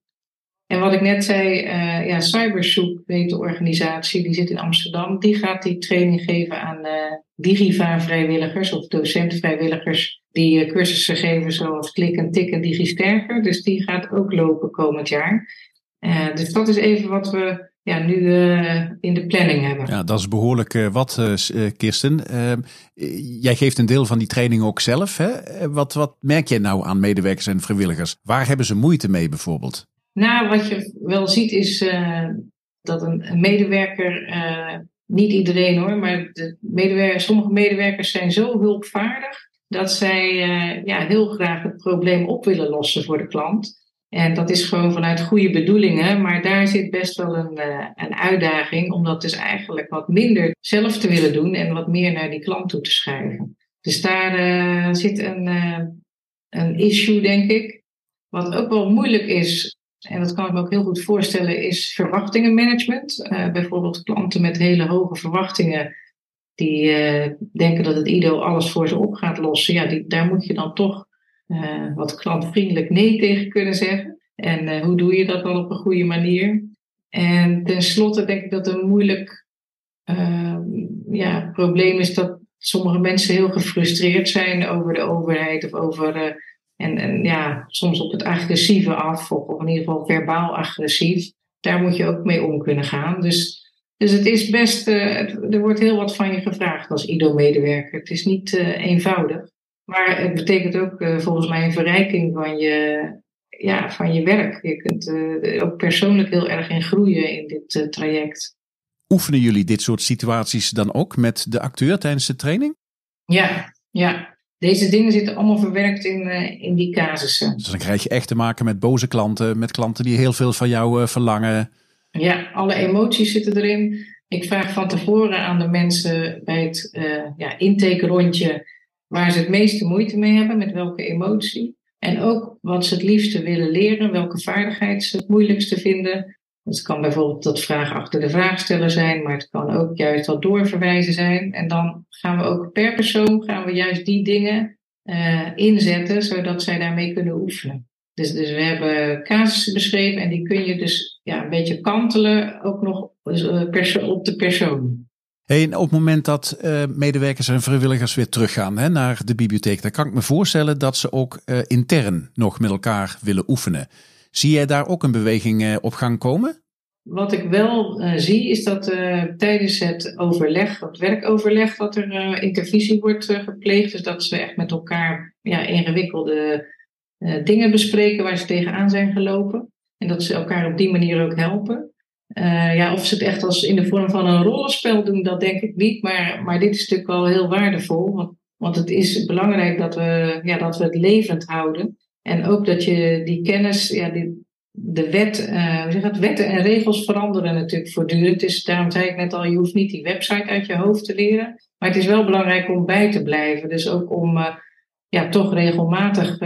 En 0.73 0.81
wat 0.81 0.93
ik 0.93 1.01
net 1.01 1.25
zei, 1.25 1.65
uh, 1.65 2.07
ja, 2.07 2.21
Cybersoep 2.21 3.03
weet 3.07 3.31
de 3.31 3.39
organisatie, 3.39 4.23
die 4.23 4.35
zit 4.35 4.51
in 4.51 4.59
Amsterdam. 4.59 5.19
Die 5.19 5.35
gaat 5.35 5.63
die 5.63 5.79
training 5.79 6.21
geven 6.21 6.61
aan 6.61 6.87
uh, 6.87 6.93
Digiva-vrijwilligers 7.35 8.73
of 8.73 8.87
docentvrijwilligers 8.87 10.23
die 10.31 10.65
uh, 10.65 10.73
cursussen 10.73 11.17
geven 11.17 11.53
zoals 11.53 11.91
Klik 11.91 12.17
en 12.17 12.31
Tik 12.31 12.51
en 12.51 12.61
DigiSterker. 12.61 13.43
Dus 13.43 13.63
die 13.63 13.83
gaat 13.83 14.11
ook 14.11 14.33
lopen 14.33 14.71
komend 14.71 15.09
jaar. 15.09 15.49
dus 16.35 16.53
dat 16.53 16.69
is 16.69 16.77
even 16.77 17.09
wat 17.09 17.31
we 17.31 17.71
ja, 17.83 17.99
nu 17.99 18.15
in 19.01 19.15
de 19.15 19.27
planning 19.27 19.67
hebben. 19.67 19.87
Ja, 19.87 20.03
dat 20.03 20.19
is 20.19 20.29
behoorlijk 20.29 20.89
wat, 20.93 21.21
Kirsten. 21.77 22.21
jij 23.41 23.55
geeft 23.55 23.79
een 23.79 23.87
deel 23.87 24.07
van 24.07 24.19
die 24.19 24.27
training 24.27 24.63
ook 24.63 24.81
zelf. 24.81 25.17
Hè? 25.17 25.31
Wat, 25.71 25.95
wat 25.95 26.17
merk 26.21 26.49
jij 26.49 26.59
nou 26.59 26.87
aan 26.87 27.01
medewerkers 27.01 27.47
en 27.47 27.61
vrijwilligers? 27.61 28.17
Waar 28.23 28.47
hebben 28.47 28.67
ze 28.67 28.75
moeite 28.75 29.09
mee 29.09 29.29
bijvoorbeeld? 29.29 29.91
Nou, 30.13 30.49
wat 30.49 30.69
je 30.69 30.99
wel 31.03 31.29
ziet 31.29 31.53
is 31.53 31.83
uh, 31.83 32.29
dat 32.81 33.03
een, 33.03 33.41
medewerker, 33.41 34.29
uh, 34.29 34.79
niet 35.07 35.33
iedereen 35.33 35.79
hoor, 35.79 35.97
maar 35.97 36.31
de 36.33 37.15
sommige 37.17 37.53
medewerkers 37.53 38.11
zijn 38.11 38.33
zo 38.33 38.61
hulpvaardig 38.61 39.51
dat 39.69 39.93
zij 39.93 40.33
uh, 40.33 40.85
ja, 40.85 41.07
heel 41.07 41.27
graag 41.27 41.63
het 41.63 41.77
probleem 41.77 42.29
op 42.29 42.45
willen 42.45 42.69
lossen 42.69 43.05
voor 43.05 43.19
de 43.19 43.27
klant. 43.27 43.81
En 44.09 44.35
dat 44.35 44.51
is 44.51 44.65
gewoon 44.65 44.93
vanuit 44.93 45.21
goede 45.21 45.51
bedoelingen, 45.51 46.21
maar 46.21 46.43
daar 46.43 46.67
zit 46.67 46.91
best 46.91 47.17
wel 47.17 47.37
een, 47.37 47.61
een 47.95 48.15
uitdaging 48.15 48.93
om 48.93 49.05
dat 49.05 49.21
dus 49.21 49.37
eigenlijk 49.37 49.89
wat 49.89 50.09
minder 50.09 50.57
zelf 50.61 50.99
te 50.99 51.09
willen 51.09 51.33
doen 51.33 51.55
en 51.55 51.75
wat 51.75 51.89
meer 51.89 52.13
naar 52.13 52.31
die 52.31 52.41
klant 52.41 52.69
toe 52.69 52.81
te 52.81 52.91
schuiven. 52.91 53.57
Dus 53.81 54.01
daar 54.01 54.97
zit 54.97 55.19
een, 55.19 55.47
een 56.49 56.79
issue, 56.79 57.21
denk 57.21 57.51
ik. 57.51 57.83
Wat 58.29 58.55
ook 58.55 58.69
wel 58.69 58.91
moeilijk 58.91 59.27
is 59.27 59.77
en 60.09 60.21
dat 60.21 60.35
kan 60.35 60.47
ik 60.47 60.53
me 60.53 60.61
ook 60.61 60.71
heel 60.71 60.85
goed 60.85 61.03
voorstellen, 61.03 61.63
is 61.63 61.93
verwachtingenmanagement. 61.95 63.29
Uh, 63.33 63.53
bijvoorbeeld 63.53 64.03
klanten 64.03 64.41
met 64.41 64.59
hele 64.59 64.87
hoge 64.87 65.17
verwachtingen, 65.17 65.97
die 66.55 66.83
uh, 66.83 67.27
denken 67.53 67.85
dat 67.85 67.97
het 67.97 68.09
IDO 68.09 68.39
alles 68.39 68.71
voor 68.71 68.89
ze 68.89 68.99
op 68.99 69.15
gaat 69.15 69.39
lossen. 69.39 69.75
Ja, 69.75 69.87
die, 69.87 70.07
daar 70.07 70.27
moet 70.27 70.47
je 70.47 70.55
dan 70.55 70.75
toch 70.75 71.07
uh, 71.47 71.95
wat 71.95 72.15
klantvriendelijk 72.15 72.91
nee 72.91 73.19
tegen 73.19 73.49
kunnen 73.49 73.75
zeggen. 73.75 74.21
En 74.35 74.83
hoe 74.83 74.97
doe 74.97 75.17
je 75.17 75.27
dat 75.27 75.43
dan 75.43 75.57
op 75.57 75.71
een 75.71 75.77
goede 75.77 76.05
manier? 76.05 76.65
En 77.09 77.65
tenslotte 77.65 78.25
denk 78.25 78.43
ik 78.43 78.51
dat 78.51 78.67
een 78.67 78.89
moeilijk 78.89 79.47
ja, 81.11 81.51
probleem 81.53 81.99
is 81.99 82.15
dat 82.15 82.39
sommige 82.59 82.99
mensen 82.99 83.35
heel 83.35 83.51
gefrustreerd 83.51 84.29
zijn 84.29 84.67
over 84.67 84.95
de 84.95 85.01
overheid 85.01 85.65
of 85.65 85.73
over 85.73 86.37
en, 86.77 86.99
en 86.99 87.25
ja, 87.25 87.65
soms 87.67 88.01
op 88.01 88.13
het 88.13 88.23
agressieve 88.23 88.95
af, 88.95 89.33
of, 89.33 89.61
in 89.61 89.69
ieder 89.69 89.85
geval 89.85 90.07
verbaal 90.07 90.57
agressief. 90.57 91.33
Daar 91.61 91.81
moet 91.81 91.97
je 91.97 92.07
ook 92.07 92.25
mee 92.25 92.43
om 92.45 92.59
kunnen 92.59 92.85
gaan. 92.85 93.21
Dus, 93.21 93.71
dus 93.97 94.11
het 94.11 94.27
is 94.27 94.51
best, 94.51 94.89
uh, 94.89 95.55
er 95.55 95.61
wordt 95.61 95.79
heel 95.79 95.97
wat 95.97 96.17
van 96.17 96.33
je 96.33 96.41
gevraagd 96.41 96.91
als 96.91 97.05
IDO-medewerker. 97.05 97.99
Het 97.99 98.11
is 98.11 98.25
niet 98.25 98.53
uh, 98.53 98.87
eenvoudig. 98.87 99.51
Maar 99.85 100.21
het 100.21 100.35
betekent 100.35 100.77
ook 100.77 101.01
uh, 101.01 101.19
volgens 101.19 101.49
mij 101.49 101.65
een 101.65 101.73
verrijking 101.73 102.35
van 102.35 102.57
je, 102.57 103.07
ja, 103.49 103.91
van 103.91 104.15
je 104.15 104.23
werk. 104.23 104.63
Je 104.63 104.77
kunt 104.77 105.11
ook 105.63 105.77
persoonlijk 105.77 106.31
heel 106.31 106.49
erg 106.49 106.69
in 106.69 106.83
groeien 106.83 107.29
in 107.29 107.47
dit 107.47 107.93
traject. 107.93 108.57
Oefenen 109.09 109.41
jullie 109.41 109.65
dit 109.65 109.83
soort 109.83 110.03
situaties 110.03 110.71
dan 110.71 110.95
ook 110.95 111.17
met 111.17 111.47
de 111.49 111.61
acteur 111.61 111.99
tijdens 111.99 112.27
de 112.27 112.37
training? 112.37 112.77
Ja, 113.25 113.75
ja. 113.91 114.32
Deze 114.63 114.89
dingen 114.89 115.13
zitten 115.13 115.37
allemaal 115.37 115.59
verwerkt 115.59 116.05
in, 116.05 116.27
uh, 116.27 116.63
in 116.63 116.75
die 116.75 116.91
casussen. 116.91 117.57
Dus 117.57 117.67
dan 117.67 117.79
krijg 117.79 118.03
je 118.03 118.09
echt 118.09 118.29
te 118.29 118.35
maken 118.35 118.65
met 118.65 118.79
boze 118.79 119.09
klanten, 119.09 119.59
met 119.59 119.71
klanten 119.71 120.05
die 120.05 120.17
heel 120.17 120.33
veel 120.33 120.53
van 120.53 120.69
jou 120.69 121.01
uh, 121.01 121.07
verlangen. 121.07 121.71
Ja, 122.11 122.51
alle 122.53 122.75
emoties 122.75 123.33
zitten 123.33 123.57
erin. 123.57 124.07
Ik 124.29 124.45
vraag 124.45 124.73
van 124.73 124.89
tevoren 124.89 125.39
aan 125.39 125.59
de 125.59 125.69
mensen 125.69 126.41
bij 126.45 126.65
het 126.65 126.89
uh, 126.93 127.05
ja, 127.37 127.59
intake-rondje 127.59 128.67
waar 129.07 129.33
ze 129.33 129.39
het 129.39 129.49
meeste 129.49 129.85
moeite 129.85 130.19
mee 130.19 130.37
hebben, 130.37 130.59
met 130.59 130.73
welke 130.73 131.07
emotie. 131.07 131.77
En 131.99 132.21
ook 132.21 132.59
wat 132.61 132.87
ze 132.87 132.95
het 132.95 133.03
liefste 133.03 133.43
willen 133.43 133.71
leren, 133.71 134.13
welke 134.13 134.41
vaardigheid 134.41 135.05
ze 135.05 135.17
het 135.17 135.29
moeilijkste 135.29 135.81
vinden. 135.81 136.39
Het 136.65 136.83
kan 136.83 137.01
bijvoorbeeld 137.01 137.43
dat 137.43 137.61
vragen 137.61 137.97
achter 137.97 138.21
de 138.21 138.31
vraagsteller 138.31 138.91
zijn, 138.91 139.23
maar 139.23 139.33
het 139.33 139.49
kan 139.51 139.71
ook 139.71 139.97
juist 139.97 140.27
wat 140.27 140.43
doorverwijzen 140.43 141.13
zijn. 141.13 141.53
En 141.53 141.69
dan 141.69 142.07
gaan 142.09 142.39
we 142.39 142.45
ook 142.45 142.73
per 142.73 142.95
persoon 142.95 143.43
gaan 143.45 143.65
we 143.65 143.73
juist 143.73 144.05
die 144.07 144.25
dingen 144.25 144.79
uh, 145.05 145.49
inzetten, 145.55 146.23
zodat 146.23 146.63
zij 146.63 146.79
daarmee 146.79 147.15
kunnen 147.15 147.35
oefenen. 147.35 147.87
Dus, 148.15 148.33
dus 148.33 148.51
we 148.51 148.63
hebben 148.63 149.23
casussen 149.23 149.75
beschreven 149.75 150.23
en 150.23 150.29
die 150.29 150.43
kun 150.43 150.65
je 150.65 150.77
dus 150.77 151.21
ja, 151.23 151.43
een 151.43 151.51
beetje 151.51 151.81
kantelen, 151.81 152.63
ook 152.63 152.83
nog 152.83 153.09
dus, 153.23 153.43
uh, 153.43 154.09
op 154.09 154.25
de 154.25 154.37
persoon. 154.37 155.11
Hey, 155.45 155.75
op 155.75 155.83
het 155.83 155.91
moment 155.91 156.25
dat 156.25 156.59
uh, 156.65 156.83
medewerkers 156.89 157.49
en 157.49 157.63
vrijwilligers 157.63 158.15
weer 158.15 158.29
teruggaan 158.29 158.79
hè, 158.79 158.89
naar 158.89 159.21
de 159.25 159.35
bibliotheek, 159.35 159.83
dan 159.83 159.91
kan 159.91 160.07
ik 160.07 160.15
me 160.15 160.23
voorstellen 160.23 160.79
dat 160.79 160.97
ze 160.97 161.13
ook 161.13 161.41
intern 161.67 162.31
nog 162.35 162.61
met 162.61 162.71
elkaar 162.71 163.19
willen 163.21 163.45
oefenen. 163.47 163.89
Zie 164.33 164.51
jij 164.51 164.67
daar 164.67 164.87
ook 164.87 165.03
een 165.03 165.13
beweging 165.13 165.63
uh, 165.63 165.77
op 165.81 165.93
gang 165.93 166.19
komen? 166.19 166.63
Wat 167.03 167.33
ik 167.33 167.43
wel 167.43 168.03
zie 168.17 168.49
is 168.49 168.65
dat 168.65 168.85
tijdens 169.37 169.79
het 169.79 170.19
overleg, 170.19 170.81
het 170.81 170.99
werkoverleg, 170.99 171.77
dat 171.77 171.97
er 171.97 172.43
intervisie 172.43 173.01
wordt 173.01 173.25
gepleegd. 173.25 173.93
Dus 173.93 174.03
dat 174.03 174.25
ze 174.25 174.37
echt 174.37 174.57
met 174.57 174.71
elkaar 174.71 175.35
ja, 175.41 175.67
ingewikkelde 175.67 176.67
dingen 177.45 177.71
bespreken 177.71 178.25
waar 178.25 178.37
ze 178.37 178.47
tegenaan 178.47 178.91
zijn 178.91 179.13
gelopen. 179.13 179.73
En 179.99 180.09
dat 180.09 180.23
ze 180.23 180.35
elkaar 180.35 180.67
op 180.67 180.77
die 180.77 180.91
manier 180.91 181.23
ook 181.23 181.37
helpen. 181.37 181.93
Uh, 182.39 182.75
ja, 182.77 182.93
of 182.93 183.07
ze 183.07 183.15
het 183.15 183.25
echt 183.25 183.43
als 183.43 183.63
in 183.63 183.77
de 183.77 183.87
vorm 183.87 184.11
van 184.11 184.27
een 184.27 184.43
rollenspel 184.43 185.05
doen, 185.05 185.23
dat 185.23 185.41
denk 185.41 185.61
ik 185.61 185.77
niet. 185.77 186.03
Maar, 186.03 186.43
maar 186.45 186.61
dit 186.61 186.75
is 186.75 186.81
natuurlijk 186.81 187.09
wel 187.09 187.27
heel 187.27 187.49
waardevol. 187.49 188.15
Want, 188.15 188.37
want 188.57 188.77
het 188.77 188.91
is 188.91 189.25
belangrijk 189.25 189.79
dat 189.79 189.95
we, 189.95 190.41
ja, 190.43 190.59
dat 190.59 190.79
we 190.79 190.85
het 190.85 190.95
levend 190.95 191.45
houden. 191.45 191.99
En 192.23 192.47
ook 192.47 192.67
dat 192.67 192.85
je 192.85 193.23
die 193.25 193.43
kennis, 193.43 193.89
ja, 193.89 194.09
die, 194.09 194.45
de 194.71 195.11
wet, 195.11 195.49
uh, 195.49 195.91
zeg 195.91 196.03
het, 196.03 196.19
wetten 196.19 196.47
en 196.47 196.63
regels 196.63 197.05
veranderen 197.05 197.55
natuurlijk 197.55 197.93
voortdurend. 197.93 198.41
Dus 198.41 198.65
daarom 198.65 198.91
zei 198.91 199.09
ik 199.09 199.17
net 199.17 199.33
al, 199.33 199.45
je 199.45 199.57
hoeft 199.57 199.75
niet 199.75 199.91
die 199.91 200.03
website 200.03 200.47
uit 200.47 200.67
je 200.67 200.77
hoofd 200.77 201.05
te 201.05 201.15
leren. 201.15 201.63
Maar 201.79 201.89
het 201.89 201.99
is 201.99 202.07
wel 202.07 202.25
belangrijk 202.25 202.69
om 202.69 202.87
bij 202.87 203.11
te 203.11 203.23
blijven. 203.23 203.69
Dus 203.69 203.89
ook 203.89 204.13
om 204.13 204.37
uh, 204.37 204.57
ja, 205.09 205.29
toch 205.29 205.55
regelmatig 205.55 206.39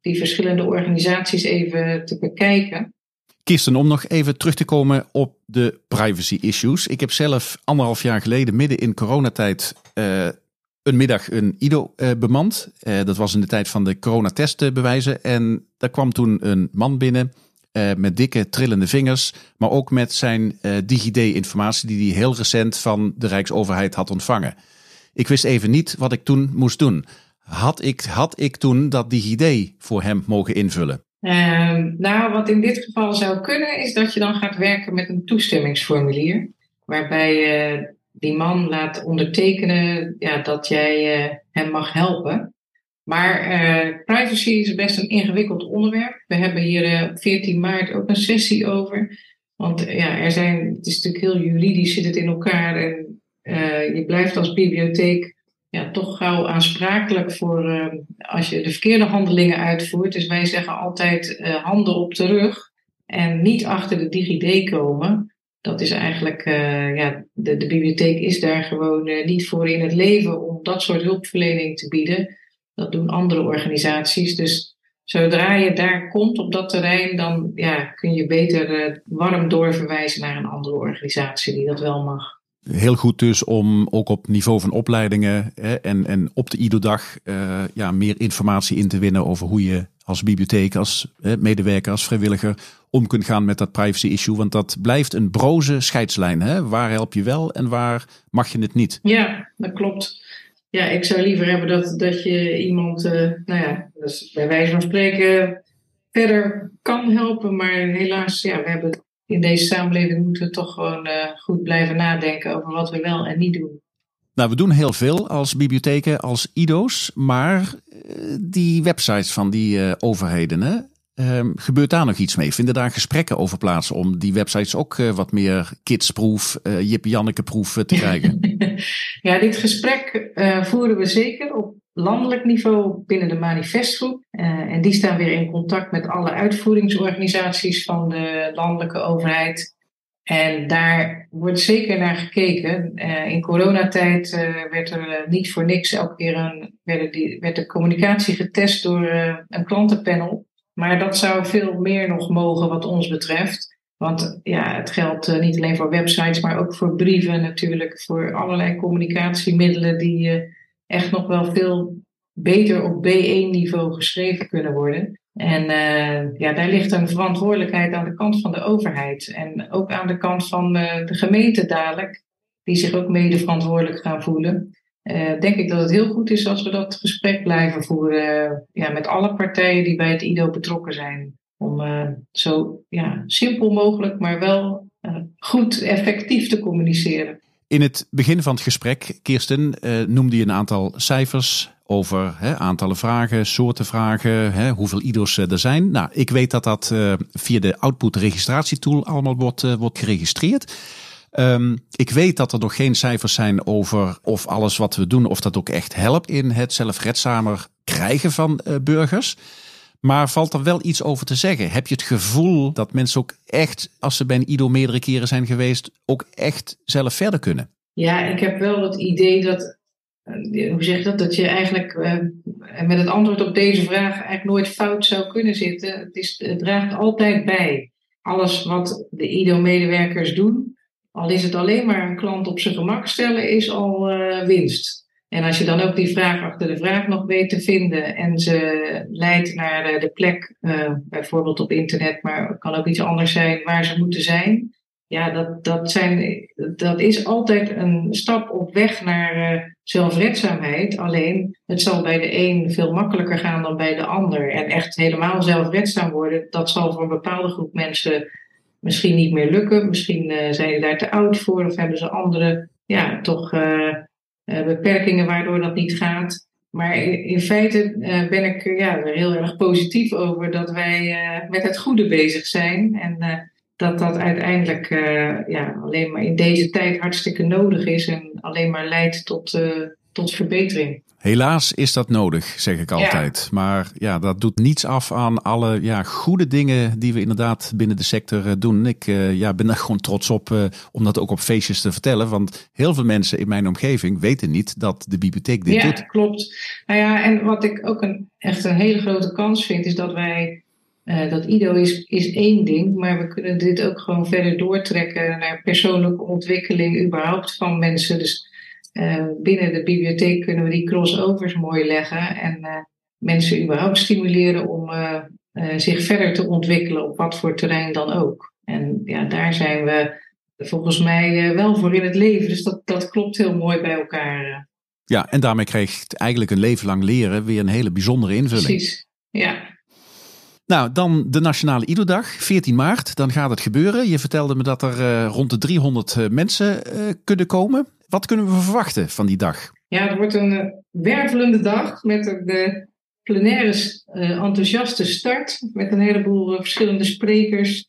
die 0.00 0.18
verschillende 0.18 0.64
organisaties 0.64 1.42
even 1.42 2.04
te 2.04 2.18
bekijken. 2.18 2.94
Kirsten, 3.42 3.76
om 3.76 3.88
nog 3.88 4.08
even 4.08 4.38
terug 4.38 4.54
te 4.54 4.64
komen 4.64 5.06
op 5.12 5.36
de 5.44 5.80
privacy 5.88 6.38
issues. 6.40 6.86
Ik 6.86 7.00
heb 7.00 7.10
zelf 7.10 7.58
anderhalf 7.64 8.02
jaar 8.02 8.20
geleden, 8.20 8.56
midden 8.56 8.78
in 8.78 8.94
coronatijd, 8.94 9.74
een 10.82 10.96
middag 10.96 11.30
een 11.30 11.56
IDO 11.58 11.92
uh, 11.96 12.10
bemand. 12.18 12.70
Uh, 12.82 13.04
dat 13.04 13.16
was 13.16 13.34
in 13.34 13.40
de 13.40 13.46
tijd 13.46 13.68
van 13.68 13.84
de 13.84 13.98
coronatestbewijzen. 13.98 15.22
En 15.22 15.66
daar 15.76 15.90
kwam 15.90 16.12
toen 16.12 16.38
een 16.40 16.68
man 16.72 16.98
binnen 16.98 17.32
met 17.96 18.16
dikke 18.16 18.48
trillende 18.48 18.86
vingers, 18.86 19.34
maar 19.56 19.70
ook 19.70 19.90
met 19.90 20.12
zijn 20.12 20.58
DigiD-informatie 20.84 21.88
die 21.88 22.10
hij 22.10 22.18
heel 22.18 22.36
recent 22.36 22.78
van 22.78 23.14
de 23.16 23.26
Rijksoverheid 23.26 23.94
had 23.94 24.10
ontvangen. 24.10 24.54
Ik 25.14 25.28
wist 25.28 25.44
even 25.44 25.70
niet 25.70 25.94
wat 25.98 26.12
ik 26.12 26.24
toen 26.24 26.50
moest 26.52 26.78
doen. 26.78 27.04
Had 27.38 27.84
ik, 27.84 28.00
had 28.00 28.40
ik 28.40 28.56
toen 28.56 28.88
dat 28.88 29.10
DigiD 29.10 29.72
voor 29.78 30.02
hem 30.02 30.24
mogen 30.26 30.54
invullen? 30.54 31.04
Uh, 31.20 31.84
nou, 31.98 32.32
wat 32.32 32.48
in 32.48 32.60
dit 32.60 32.84
geval 32.84 33.14
zou 33.14 33.40
kunnen, 33.40 33.78
is 33.78 33.94
dat 33.94 34.14
je 34.14 34.20
dan 34.20 34.34
gaat 34.34 34.56
werken 34.56 34.94
met 34.94 35.08
een 35.08 35.24
toestemmingsformulier. 35.24 36.50
Waarbij 36.84 37.34
je 37.34 37.94
die 38.22 38.36
man 38.36 38.68
laat 38.68 39.04
ondertekenen 39.04 40.16
ja, 40.18 40.42
dat 40.42 40.68
jij 40.68 41.24
uh, 41.24 41.34
hem 41.50 41.70
mag 41.70 41.92
helpen. 41.92 42.54
Maar 43.02 43.50
uh, 43.50 43.96
privacy 44.04 44.50
is 44.50 44.74
best 44.74 44.98
een 44.98 45.08
ingewikkeld 45.08 45.64
onderwerp. 45.64 46.24
We 46.26 46.34
hebben 46.34 46.62
hier 46.62 47.10
op 47.10 47.20
14 47.20 47.60
maart 47.60 47.92
ook 47.92 48.08
een 48.08 48.16
sessie 48.16 48.66
over. 48.66 49.18
Want 49.56 49.80
ja, 49.80 50.18
er 50.18 50.30
zijn, 50.30 50.74
het 50.74 50.86
is 50.86 51.02
natuurlijk 51.02 51.32
heel 51.32 51.42
juridisch, 51.52 51.94
zit 51.94 52.04
het 52.04 52.16
in 52.16 52.26
elkaar. 52.26 52.76
En 52.76 53.22
je 53.94 54.04
blijft 54.06 54.36
als 54.36 54.52
bibliotheek 54.52 55.34
ja, 55.68 55.90
toch 55.90 56.16
gauw 56.16 56.46
aansprakelijk 56.46 57.32
voor 57.32 57.92
als 58.18 58.50
je 58.50 58.62
de 58.62 58.70
verkeerde 58.70 59.04
handelingen 59.04 59.58
uitvoert. 59.58 60.12
Dus 60.12 60.26
wij 60.26 60.44
zeggen 60.44 60.78
altijd 60.78 61.40
handen 61.62 61.94
op 61.94 62.14
de 62.14 62.26
rug 62.26 62.70
en 63.06 63.42
niet 63.42 63.64
achter 63.64 63.98
de 63.98 64.08
DigiD 64.08 64.70
komen. 64.70 65.31
Dat 65.62 65.80
is 65.80 65.90
eigenlijk, 65.90 66.46
uh, 66.46 66.96
ja, 66.96 67.24
de, 67.32 67.56
de 67.56 67.66
bibliotheek 67.66 68.18
is 68.18 68.40
daar 68.40 68.62
gewoon 68.62 69.04
niet 69.04 69.48
voor 69.48 69.68
in 69.68 69.80
het 69.80 69.92
leven 69.92 70.48
om 70.48 70.58
dat 70.62 70.82
soort 70.82 71.02
hulpverlening 71.02 71.76
te 71.76 71.88
bieden. 71.88 72.36
Dat 72.74 72.92
doen 72.92 73.08
andere 73.08 73.42
organisaties. 73.42 74.36
Dus 74.36 74.76
zodra 75.04 75.54
je 75.54 75.72
daar 75.72 76.08
komt 76.08 76.38
op 76.38 76.52
dat 76.52 76.68
terrein, 76.68 77.16
dan 77.16 77.52
ja, 77.54 77.84
kun 77.84 78.12
je 78.12 78.26
beter 78.26 79.02
warm 79.04 79.48
doorverwijzen 79.48 80.20
naar 80.20 80.36
een 80.36 80.46
andere 80.46 80.76
organisatie 80.76 81.54
die 81.54 81.66
dat 81.66 81.80
wel 81.80 82.02
mag. 82.02 82.40
Heel 82.70 82.94
goed 82.94 83.18
dus 83.18 83.44
om 83.44 83.88
ook 83.90 84.08
op 84.08 84.28
niveau 84.28 84.60
van 84.60 84.70
opleidingen 84.70 85.52
hè, 85.54 85.74
en, 85.74 86.06
en 86.06 86.30
op 86.34 86.50
de 86.50 86.56
IDO-dag 86.56 87.16
uh, 87.24 87.64
ja, 87.74 87.90
meer 87.90 88.14
informatie 88.18 88.76
in 88.76 88.88
te 88.88 88.98
winnen 88.98 89.26
over 89.26 89.46
hoe 89.46 89.64
je 89.64 89.86
als 90.04 90.22
bibliotheek, 90.22 90.76
als 90.76 91.12
medewerker, 91.38 91.92
als 91.92 92.04
vrijwilliger 92.04 92.56
om 92.90 93.06
kunt 93.06 93.24
gaan 93.24 93.44
met 93.44 93.58
dat 93.58 93.72
privacy 93.72 94.06
issue. 94.06 94.36
Want 94.36 94.52
dat 94.52 94.76
blijft 94.82 95.14
een 95.14 95.30
broze 95.30 95.80
scheidslijn. 95.80 96.40
Hè? 96.40 96.68
Waar 96.68 96.90
help 96.90 97.12
je 97.12 97.22
wel 97.22 97.52
en 97.52 97.68
waar 97.68 98.04
mag 98.30 98.48
je 98.48 98.58
het 98.58 98.74
niet? 98.74 98.98
Ja, 99.02 99.52
dat 99.56 99.72
klopt. 99.72 100.24
Ja, 100.70 100.84
ik 100.84 101.04
zou 101.04 101.22
liever 101.22 101.46
hebben 101.46 101.68
dat, 101.68 101.98
dat 101.98 102.22
je 102.22 102.58
iemand, 102.64 103.04
uh, 103.04 103.12
nou 103.44 103.60
ja, 103.60 103.90
dus 103.94 104.30
bij 104.32 104.48
wijze 104.48 104.72
van 104.72 104.82
spreken 104.82 105.62
verder 106.10 106.70
kan 106.82 107.10
helpen. 107.10 107.56
Maar 107.56 107.72
helaas, 107.72 108.42
ja, 108.42 108.62
we 108.62 108.70
hebben 108.70 109.02
in 109.26 109.40
deze 109.40 109.64
samenleving 109.64 110.24
moeten 110.24 110.46
we 110.46 110.50
toch 110.50 110.74
gewoon 110.74 111.06
uh, 111.06 111.26
goed 111.36 111.62
blijven 111.62 111.96
nadenken 111.96 112.56
over 112.56 112.72
wat 112.72 112.90
we 112.90 113.00
wel 113.00 113.26
en 113.26 113.38
niet 113.38 113.52
doen. 113.52 113.81
Nou, 114.34 114.50
we 114.50 114.56
doen 114.56 114.70
heel 114.70 114.92
veel 114.92 115.28
als 115.28 115.56
bibliotheken, 115.56 116.20
als 116.20 116.50
IDO's, 116.54 117.10
maar 117.14 117.60
uh, 117.62 118.36
die 118.40 118.82
websites 118.82 119.32
van 119.32 119.50
die 119.50 119.78
uh, 119.78 119.92
overheden, 119.98 120.62
hè, 120.62 120.78
ehm, 121.14 121.50
gebeurt 121.54 121.90
daar 121.90 122.06
nog 122.06 122.16
iets 122.16 122.36
mee? 122.36 122.54
Vinden 122.54 122.74
daar 122.74 122.90
gesprekken 122.90 123.38
over 123.38 123.58
plaats 123.58 123.90
om 123.90 124.18
die 124.18 124.32
websites 124.32 124.74
ook 124.74 124.96
wat 124.96 125.32
meer 125.32 125.70
kidsproof, 125.82 126.58
Jip 126.80 127.04
Janneke 127.04 127.42
proef 127.42 127.72
te 127.72 127.94
krijgen? 127.94 128.56
ja, 129.28 129.38
dit 129.38 129.56
gesprek 129.56 130.30
voeren 130.62 130.96
we 130.96 131.06
zeker 131.06 131.54
op 131.54 131.74
landelijk 131.92 132.44
niveau 132.44 133.02
binnen 133.06 133.28
de 133.28 133.38
manifestgroep. 133.38 134.24
Uh, 134.30 134.46
en 134.46 134.80
die 134.80 134.92
staan 134.92 135.16
weer 135.16 135.32
in 135.32 135.50
contact 135.50 135.92
met 135.92 136.08
alle 136.08 136.30
uitvoeringsorganisaties 136.30 137.84
van 137.84 138.08
de 138.08 138.50
landelijke 138.54 138.98
overheid. 138.98 139.74
En 140.22 140.66
daar 140.66 141.28
wordt 141.30 141.60
zeker 141.60 141.98
naar 141.98 142.16
gekeken. 142.16 142.92
Uh, 142.94 143.26
in 143.26 143.40
coronatijd 143.40 144.32
uh, 144.32 144.70
werd 144.70 144.90
er 144.90 145.24
niet 145.28 145.52
voor 145.52 145.64
niks 145.64 145.92
elke 145.92 146.14
keer 146.14 146.36
een, 146.36 146.78
werd, 146.82 147.12
die, 147.12 147.38
werd 147.40 147.56
de 147.56 147.66
communicatie 147.66 148.34
getest 148.34 148.82
door 148.82 149.10
een 149.48 149.64
klantenpanel. 149.64 150.46
Maar 150.72 150.98
dat 150.98 151.16
zou 151.16 151.46
veel 151.46 151.80
meer 151.80 152.08
nog 152.08 152.30
mogen 152.30 152.68
wat 152.68 152.84
ons 152.84 153.08
betreft. 153.08 153.78
Want 153.96 154.40
ja, 154.42 154.76
het 154.76 154.90
geldt 154.90 155.40
niet 155.40 155.56
alleen 155.56 155.76
voor 155.76 155.90
websites, 155.90 156.40
maar 156.40 156.58
ook 156.58 156.74
voor 156.74 156.96
brieven 156.96 157.40
natuurlijk. 157.40 158.02
Voor 158.02 158.34
allerlei 158.34 158.76
communicatiemiddelen 158.76 159.98
die 159.98 160.54
echt 160.86 161.10
nog 161.10 161.26
wel 161.26 161.52
veel 161.52 162.02
beter 162.32 162.82
op 162.82 163.06
B1-niveau 163.06 163.92
geschreven 163.92 164.48
kunnen 164.48 164.72
worden. 164.72 165.20
En 165.34 165.62
uh, 165.62 166.38
ja, 166.38 166.52
daar 166.52 166.68
ligt 166.68 166.92
een 166.92 167.08
verantwoordelijkheid 167.08 167.92
aan 167.92 168.04
de 168.04 168.14
kant 168.14 168.40
van 168.40 168.52
de 168.52 168.62
overheid. 168.62 169.32
En 169.34 169.70
ook 169.70 169.90
aan 169.90 170.06
de 170.06 170.18
kant 170.18 170.48
van 170.48 170.76
uh, 170.76 171.06
de 171.06 171.14
gemeente 171.14 171.66
dadelijk, 171.66 172.22
die 172.62 172.76
zich 172.76 172.94
ook 172.94 173.08
mede 173.08 173.38
verantwoordelijk 173.38 174.00
gaan 174.00 174.22
voelen. 174.22 174.76
Uh, 175.02 175.40
denk 175.40 175.56
ik 175.56 175.68
dat 175.68 175.80
het 175.80 175.90
heel 175.90 176.08
goed 176.08 176.30
is 176.30 176.46
als 176.46 176.62
we 176.62 176.70
dat 176.70 176.94
gesprek 176.94 177.42
blijven 177.42 177.84
voeren 177.84 178.66
ja, 178.72 178.90
met 178.90 179.06
alle 179.06 179.34
partijen 179.34 179.84
die 179.84 179.96
bij 179.96 180.10
het 180.10 180.22
IDO 180.22 180.50
betrokken 180.50 180.92
zijn. 180.92 181.38
Om 181.56 181.80
zo 182.30 182.82
ja, 182.88 183.22
simpel 183.26 183.70
mogelijk, 183.70 184.18
maar 184.18 184.38
wel 184.38 184.86
goed 185.36 185.82
effectief 185.82 186.48
te 186.48 186.58
communiceren. 186.58 187.40
In 187.72 187.80
het 187.80 188.06
begin 188.10 188.42
van 188.42 188.54
het 188.54 188.62
gesprek, 188.62 189.18
Kirsten, 189.22 189.74
uh, 189.80 190.06
noemde 190.06 190.36
je 190.36 190.42
een 190.42 190.52
aantal 190.52 190.94
cijfers 190.96 191.70
over 191.86 192.34
aantallen 192.58 192.96
vragen, 192.96 193.46
soorten 193.46 193.86
vragen, 193.86 194.70
hoeveel 194.70 195.02
IDO's 195.02 195.36
er 195.36 195.58
zijn. 195.58 195.90
Nou, 195.90 196.08
ik 196.12 196.30
weet 196.30 196.50
dat 196.50 196.64
dat 196.64 196.90
uh, 196.92 197.12
via 197.32 197.60
de 197.60 197.78
output 197.78 198.16
registratietool 198.16 199.06
allemaal 199.06 199.36
wordt, 199.36 199.76
wordt 199.76 199.98
geregistreerd. 199.98 200.74
Um, 201.32 201.78
ik 201.90 202.10
weet 202.10 202.36
dat 202.36 202.52
er 202.52 202.58
nog 202.58 202.76
geen 202.76 202.94
cijfers 202.94 203.34
zijn 203.34 203.66
over 203.66 204.18
of 204.22 204.46
alles 204.46 204.76
wat 204.76 204.96
we 204.96 205.06
doen, 205.06 205.26
of 205.26 205.40
dat 205.40 205.56
ook 205.56 205.68
echt 205.68 205.94
helpt 205.94 206.30
in 206.30 206.50
het 206.50 206.72
zelfredzamer 206.72 207.66
krijgen 207.84 208.32
van 208.32 208.60
burgers. 208.82 209.36
Maar 210.06 210.30
valt 210.30 210.52
er 210.52 210.62
wel 210.62 210.80
iets 210.82 211.02
over 211.02 211.26
te 211.26 211.34
zeggen? 211.34 211.70
Heb 211.70 211.86
je 211.86 211.94
het 211.94 212.02
gevoel 212.02 212.72
dat 212.72 212.92
mensen 212.92 213.20
ook 213.20 213.34
echt, 213.46 213.96
als 213.98 214.16
ze 214.16 214.26
bij 214.26 214.36
een 214.36 214.48
IDO 214.48 214.68
meerdere 214.68 214.98
keren 214.98 215.28
zijn 215.28 215.46
geweest, 215.46 215.90
ook 216.04 216.26
echt 216.34 216.78
zelf 216.84 217.14
verder 217.14 217.40
kunnen? 217.40 217.70
Ja, 217.92 218.26
ik 218.26 218.40
heb 218.40 218.58
wel 218.58 218.82
het 218.82 219.00
idee 219.00 219.42
dat, 219.42 219.78
eh, 220.22 220.72
hoe 220.72 220.84
zeg 220.84 220.98
je 220.98 221.04
dat, 221.04 221.18
dat 221.18 221.34
je 221.34 221.46
eigenlijk 221.46 221.92
uh, 221.94 222.18
met 222.86 222.98
het 222.98 223.06
antwoord 223.06 223.40
op 223.40 223.54
deze 223.54 223.82
vraag 223.82 224.12
eigenlijk 224.12 224.44
nooit 224.44 224.68
fout 224.68 225.04
zou 225.04 225.26
kunnen 225.26 225.54
zitten. 225.54 225.98
Het, 225.98 226.16
is, 226.16 226.34
het 226.38 226.58
draagt 226.58 226.94
altijd 226.94 227.44
bij. 227.44 227.92
Alles 228.22 228.64
wat 228.64 229.06
de 229.10 229.28
IDO-medewerkers 229.28 230.34
doen, 230.34 230.76
al 231.10 231.30
is 231.30 231.42
het 231.42 231.54
alleen 231.54 231.86
maar 231.86 232.08
een 232.08 232.16
klant 232.16 232.46
op 232.46 232.60
zijn 232.60 232.74
gemak 232.74 233.06
stellen, 233.06 233.50
is 233.50 233.70
al 233.70 234.12
uh, 234.12 234.46
winst. 234.46 235.01
En 235.32 235.44
als 235.44 235.58
je 235.58 235.64
dan 235.64 235.80
ook 235.80 235.96
die 235.96 236.12
vraag 236.12 236.42
achter 236.42 236.66
de 236.66 236.76
vraag 236.76 237.08
nog 237.08 237.24
weet 237.26 237.50
te 237.50 237.60
vinden 237.60 238.16
en 238.16 238.38
ze 238.38 239.06
leidt 239.10 239.54
naar 239.54 240.00
de 240.00 240.08
plek, 240.08 240.54
uh, 240.60 240.92
bijvoorbeeld 241.04 241.60
op 241.60 241.72
internet, 241.72 242.22
maar 242.22 242.48
het 242.48 242.58
kan 242.58 242.74
ook 242.74 242.86
iets 242.86 243.00
anders 243.00 243.32
zijn 243.32 243.62
waar 243.64 243.84
ze 243.84 243.98
moeten 243.98 244.20
zijn, 244.20 244.74
ja, 245.06 245.30
dat, 245.30 245.64
dat, 245.64 245.90
zijn, 245.90 246.46
dat 246.76 247.00
is 247.00 247.24
altijd 247.24 247.70
een 247.76 248.08
stap 248.10 248.50
op 248.50 248.74
weg 248.74 249.04
naar 249.04 249.54
uh, 249.54 249.62
zelfredzaamheid. 249.82 250.98
Alleen 250.98 251.58
het 251.66 251.82
zal 251.82 252.02
bij 252.02 252.18
de 252.18 252.38
een 252.38 252.72
veel 252.72 252.92
makkelijker 252.92 253.38
gaan 253.38 253.62
dan 253.62 253.76
bij 253.76 253.94
de 253.94 254.06
ander. 254.06 254.50
En 254.50 254.66
echt 254.66 254.96
helemaal 254.96 255.42
zelfredzaam 255.42 256.10
worden, 256.10 256.46
dat 256.50 256.70
zal 256.70 256.92
voor 256.92 257.02
een 257.02 257.08
bepaalde 257.08 257.48
groep 257.48 257.72
mensen 257.72 258.28
misschien 258.78 259.14
niet 259.14 259.32
meer 259.32 259.50
lukken. 259.50 259.88
Misschien 259.88 260.30
uh, 260.30 260.36
zijn 260.50 260.74
ze 260.74 260.80
daar 260.80 260.98
te 260.98 261.10
oud 261.10 261.38
voor 261.38 261.64
of 261.64 261.76
hebben 261.76 261.98
ze 261.98 262.10
andere, 262.10 262.68
ja, 262.86 263.20
toch 263.20 263.52
beperkingen 264.44 265.26
waardoor 265.26 265.60
dat 265.60 265.74
niet 265.74 265.96
gaat. 265.96 266.46
Maar 266.70 266.96
in, 266.96 267.40
feite 267.40 267.94
ben 268.30 268.44
ik 268.44 268.78
ja, 268.78 268.98
er 268.98 269.14
heel 269.14 269.34
erg 269.34 269.56
positief 269.56 270.12
over 270.12 270.50
dat 270.50 270.70
wij 270.70 271.16
met 271.48 271.62
het 271.62 271.78
goede 271.78 272.08
bezig 272.08 272.46
zijn. 272.46 272.94
En 273.00 273.16
dat 273.76 273.98
dat 273.98 274.16
uiteindelijk 274.16 274.88
ja, 275.48 275.80
alleen 275.82 276.12
maar 276.12 276.22
in 276.22 276.36
deze 276.36 276.70
tijd 276.70 277.00
hartstikke 277.00 277.42
nodig 277.42 277.84
is 277.84 278.06
en 278.06 278.32
alleen 278.40 278.70
maar 278.70 278.86
leidt 278.86 279.26
tot, 279.26 279.60
tot 280.12 280.30
verbetering. 280.30 281.02
Helaas 281.18 281.72
is 281.72 281.92
dat 281.92 282.08
nodig, 282.08 282.44
zeg 282.44 282.78
ik 282.78 282.90
altijd. 282.90 283.38
Ja. 283.38 283.48
Maar 283.50 283.90
ja, 283.94 284.18
dat 284.18 284.40
doet 284.40 284.58
niets 284.58 284.84
af 284.84 285.12
aan 285.12 285.42
alle 285.42 285.82
ja, 285.82 286.02
goede 286.02 286.46
dingen 286.46 286.98
die 286.98 287.12
we 287.12 287.20
inderdaad 287.20 287.72
binnen 287.76 287.96
de 287.96 288.02
sector 288.02 288.46
uh, 288.46 288.52
doen. 288.58 288.86
Ik 288.86 289.04
ja, 289.32 289.54
ben 289.54 289.68
er 289.68 289.76
gewoon 289.84 290.00
trots 290.00 290.30
op 290.30 290.70
om 290.92 291.04
dat 291.04 291.18
ook 291.18 291.30
op 291.30 291.40
feestjes 291.40 291.80
te 291.80 291.92
vertellen. 291.92 292.28
Want 292.28 292.70
heel 292.72 292.94
veel 292.94 293.04
mensen 293.04 293.38
in 293.38 293.48
mijn 293.48 293.66
omgeving 293.66 294.20
weten 294.20 294.50
niet 294.50 294.80
dat 294.80 295.04
de 295.08 295.18
bibliotheek 295.18 295.64
dit 295.64 295.74
ja, 295.74 295.82
doet. 295.82 295.98
Ja, 295.98 296.04
klopt. 296.04 296.56
Nou 296.86 297.00
ja, 297.00 297.24
en 297.24 297.44
wat 297.44 297.64
ik 297.64 297.86
ook 297.88 298.02
een, 298.02 298.30
echt 298.38 298.64
een 298.64 298.76
hele 298.76 299.00
grote 299.00 299.32
kans 299.32 299.66
vind, 299.66 299.86
is 299.86 299.94
dat 299.94 300.12
wij 300.12 300.62
uh, 301.04 301.30
dat 301.30 301.44
IDO 301.44 301.72
is, 301.74 302.04
is 302.04 302.32
één 302.32 302.64
ding, 302.64 302.96
maar 302.96 303.18
we 303.18 303.28
kunnen 303.28 303.58
dit 303.58 303.82
ook 303.82 304.00
gewoon 304.00 304.26
verder 304.26 304.58
doortrekken 304.58 305.38
naar 305.38 305.60
persoonlijke 305.62 306.22
ontwikkeling 306.22 307.04
überhaupt 307.04 307.56
van 307.56 307.78
mensen. 307.78 308.18
Dus 308.18 308.48
uh, 308.92 309.26
binnen 309.42 309.72
de 309.72 309.82
bibliotheek 309.82 310.42
kunnen 310.42 310.64
we 310.64 310.70
die 310.70 310.84
crossovers 310.84 311.54
mooi 311.54 311.86
leggen 311.86 312.36
en 312.36 312.58
uh, 312.60 312.76
mensen 313.18 313.62
überhaupt 313.62 313.98
stimuleren 313.98 314.68
om 314.68 314.90
zich 315.76 316.02
verder 316.02 316.34
te 316.34 316.46
ontwikkelen 316.46 317.08
op 317.08 317.16
wat 317.16 317.38
voor 317.38 317.56
terrein 317.56 317.92
dan 317.92 318.12
ook. 318.12 318.52
En 318.64 319.00
ja, 319.04 319.24
daar 319.24 319.54
zijn 319.54 319.84
we 319.84 320.22
volgens 320.56 321.02
mij 321.02 321.54
wel 321.54 321.76
voor 321.76 321.94
in 321.94 322.02
het 322.02 322.14
leven. 322.14 322.48
Dus 322.48 322.62
dat, 322.62 322.80
dat 322.84 323.10
klopt 323.10 323.36
heel 323.36 323.56
mooi 323.56 323.80
bij 323.80 323.92
elkaar. 323.92 324.68
Ja, 325.04 325.30
en 325.30 325.40
daarmee 325.40 325.64
krijgt 325.64 326.16
eigenlijk 326.16 326.50
een 326.50 326.58
leven 326.58 326.86
lang 326.86 327.02
leren 327.02 327.44
weer 327.44 327.60
een 327.60 327.68
hele 327.68 327.92
bijzondere 327.92 328.34
invulling. 328.34 328.66
Precies, 328.66 329.06
ja. 329.30 329.70
Nou, 330.66 330.92
dan 330.92 331.24
de 331.28 331.40
Nationale 331.40 331.86
Ido-dag, 331.86 332.26
14 332.26 332.74
maart. 332.74 333.14
Dan 333.14 333.30
gaat 333.30 333.50
het 333.50 333.60
gebeuren. 333.60 334.08
Je 334.08 334.18
vertelde 334.18 334.54
me 334.54 334.62
dat 334.62 334.82
er 334.82 334.98
uh, 334.98 335.26
rond 335.26 335.50
de 335.50 335.58
300 335.58 336.16
uh, 336.18 336.28
mensen 336.28 336.82
uh, 336.86 337.12
kunnen 337.24 337.46
komen. 337.46 337.86
Wat 338.12 338.26
kunnen 338.26 338.46
we 338.46 338.60
verwachten 338.60 339.08
van 339.08 339.26
die 339.26 339.36
dag? 339.36 339.70
Ja, 339.88 340.08
het 340.08 340.16
wordt 340.16 340.34
een 340.34 340.84
wervelende 340.90 341.60
dag 341.60 342.02
met 342.02 342.24
de 342.24 342.86
plenaire 343.22 344.02
enthousiaste 344.14 345.04
start. 345.04 345.58
Met 345.72 345.92
een 345.92 346.00
heleboel 346.00 346.56
verschillende 346.56 347.04
sprekers. 347.04 347.88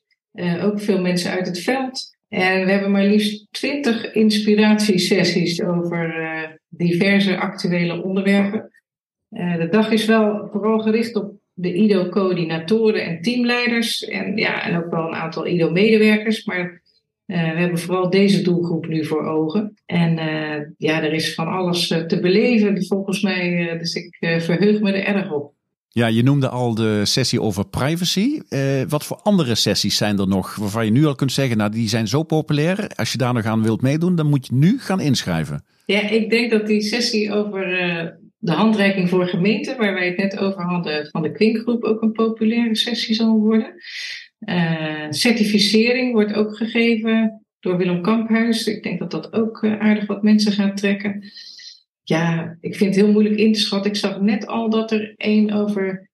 ook 0.61 0.81
veel 0.81 1.01
mensen 1.01 1.31
uit 1.31 1.47
het 1.47 1.59
veld. 1.59 2.15
En 2.29 2.65
we 2.65 2.71
hebben 2.71 2.91
maar 2.91 3.05
liefst 3.05 3.47
20 3.51 4.13
inspiratiesessies 4.13 5.63
over 5.63 6.59
diverse 6.69 7.37
actuele 7.37 8.03
onderwerpen. 8.03 8.71
de 9.29 9.67
dag 9.71 9.91
is 9.91 10.05
wel 10.05 10.47
vooral 10.51 10.79
gericht 10.79 11.15
op 11.15 11.33
de 11.53 11.73
IDO-coördinatoren 11.73 13.05
en 13.05 13.21
teamleiders. 13.21 14.03
En, 14.03 14.37
ja, 14.37 14.63
en 14.63 14.83
ook 14.83 14.91
wel 14.91 15.07
een 15.07 15.15
aantal 15.15 15.47
IDO-medewerkers. 15.47 16.45
Maar 16.45 16.82
we 17.25 17.59
hebben 17.59 17.79
vooral 17.79 18.09
deze 18.09 18.41
doelgroep 18.41 18.87
nu 18.87 19.05
voor 19.05 19.25
ogen. 19.25 19.73
En 19.85 20.17
uh, 20.17 20.65
ja, 20.77 21.03
er 21.03 21.13
is 21.13 21.33
van 21.33 21.47
alles 21.47 21.89
uh, 21.89 21.99
te 21.99 22.19
beleven 22.19 22.85
volgens 22.85 23.21
mij. 23.21 23.75
dus 23.77 23.93
ik 23.93 24.17
verheug 24.19 24.79
me 24.79 24.91
er 24.91 25.15
erg 25.15 25.31
op. 25.31 25.53
Ja, 25.89 26.07
je 26.07 26.23
noemde 26.23 26.49
al 26.49 26.75
de 26.75 27.05
sessie 27.05 27.41
over 27.41 27.67
privacy. 27.67 28.41
wat 28.87 29.05
voor 29.05 29.19
andere 29.23 29.55
sessies 29.55 29.97
zijn 29.97 30.19
er 30.19 30.27
nog 30.27 30.55
waarvan 30.55 30.85
je 30.85 30.91
nu 30.91 31.05
al 31.05 31.15
kunt 31.15 31.31
zeggen, 31.31 31.57
nou 31.57 31.71
die 31.71 31.89
zijn 31.89 32.07
zo 32.07 32.23
populair. 32.23 32.87
Als 32.95 33.11
je 33.11 33.17
daar 33.17 33.33
nog 33.33 33.45
aan 33.45 33.63
wilt 33.63 33.81
meedoen, 33.81 34.15
dan 34.15 34.29
moet 34.29 34.47
je 34.47 34.53
nu 34.53 34.79
gaan 34.79 34.99
inschrijven. 34.99 35.65
Ja, 35.85 36.09
ik 36.09 36.29
denk 36.29 36.51
dat 36.51 36.67
die 36.67 36.81
sessie 36.81 37.33
over 37.33 37.65
de 38.43 38.51
handreiking 38.51 39.09
voor 39.09 39.27
gemeenten, 39.27 39.77
waar 39.77 39.93
wij 39.93 40.07
het 40.07 40.17
net 40.17 40.37
over 40.37 40.61
hadden, 40.61 41.07
van 41.11 41.21
de 41.21 41.31
Kwinkgroep 41.31 41.83
ook 41.83 42.01
een 42.01 42.11
populaire 42.11 42.75
sessie 42.75 43.15
zal 43.15 43.39
worden. 43.39 43.73
Uh, 44.45 45.05
certificering 45.09 46.13
wordt 46.13 46.33
ook 46.33 46.57
gegeven 46.57 47.43
door 47.59 47.77
Willem 47.77 48.01
Kamphuis. 48.01 48.67
Ik 48.67 48.83
denk 48.83 48.99
dat 48.99 49.11
dat 49.11 49.33
ook 49.33 49.63
uh, 49.63 49.79
aardig 49.79 50.05
wat 50.05 50.23
mensen 50.23 50.51
gaat 50.51 50.77
trekken. 50.77 51.23
Ja, 52.03 52.57
ik 52.59 52.75
vind 52.75 52.95
het 52.95 53.03
heel 53.03 53.13
moeilijk 53.13 53.35
in 53.35 53.53
te 53.53 53.59
schatten. 53.59 53.91
Ik 53.91 53.97
zag 53.97 54.21
net 54.21 54.47
al 54.47 54.69
dat 54.69 54.91
er 54.91 55.13
een 55.17 55.53
over 55.53 56.09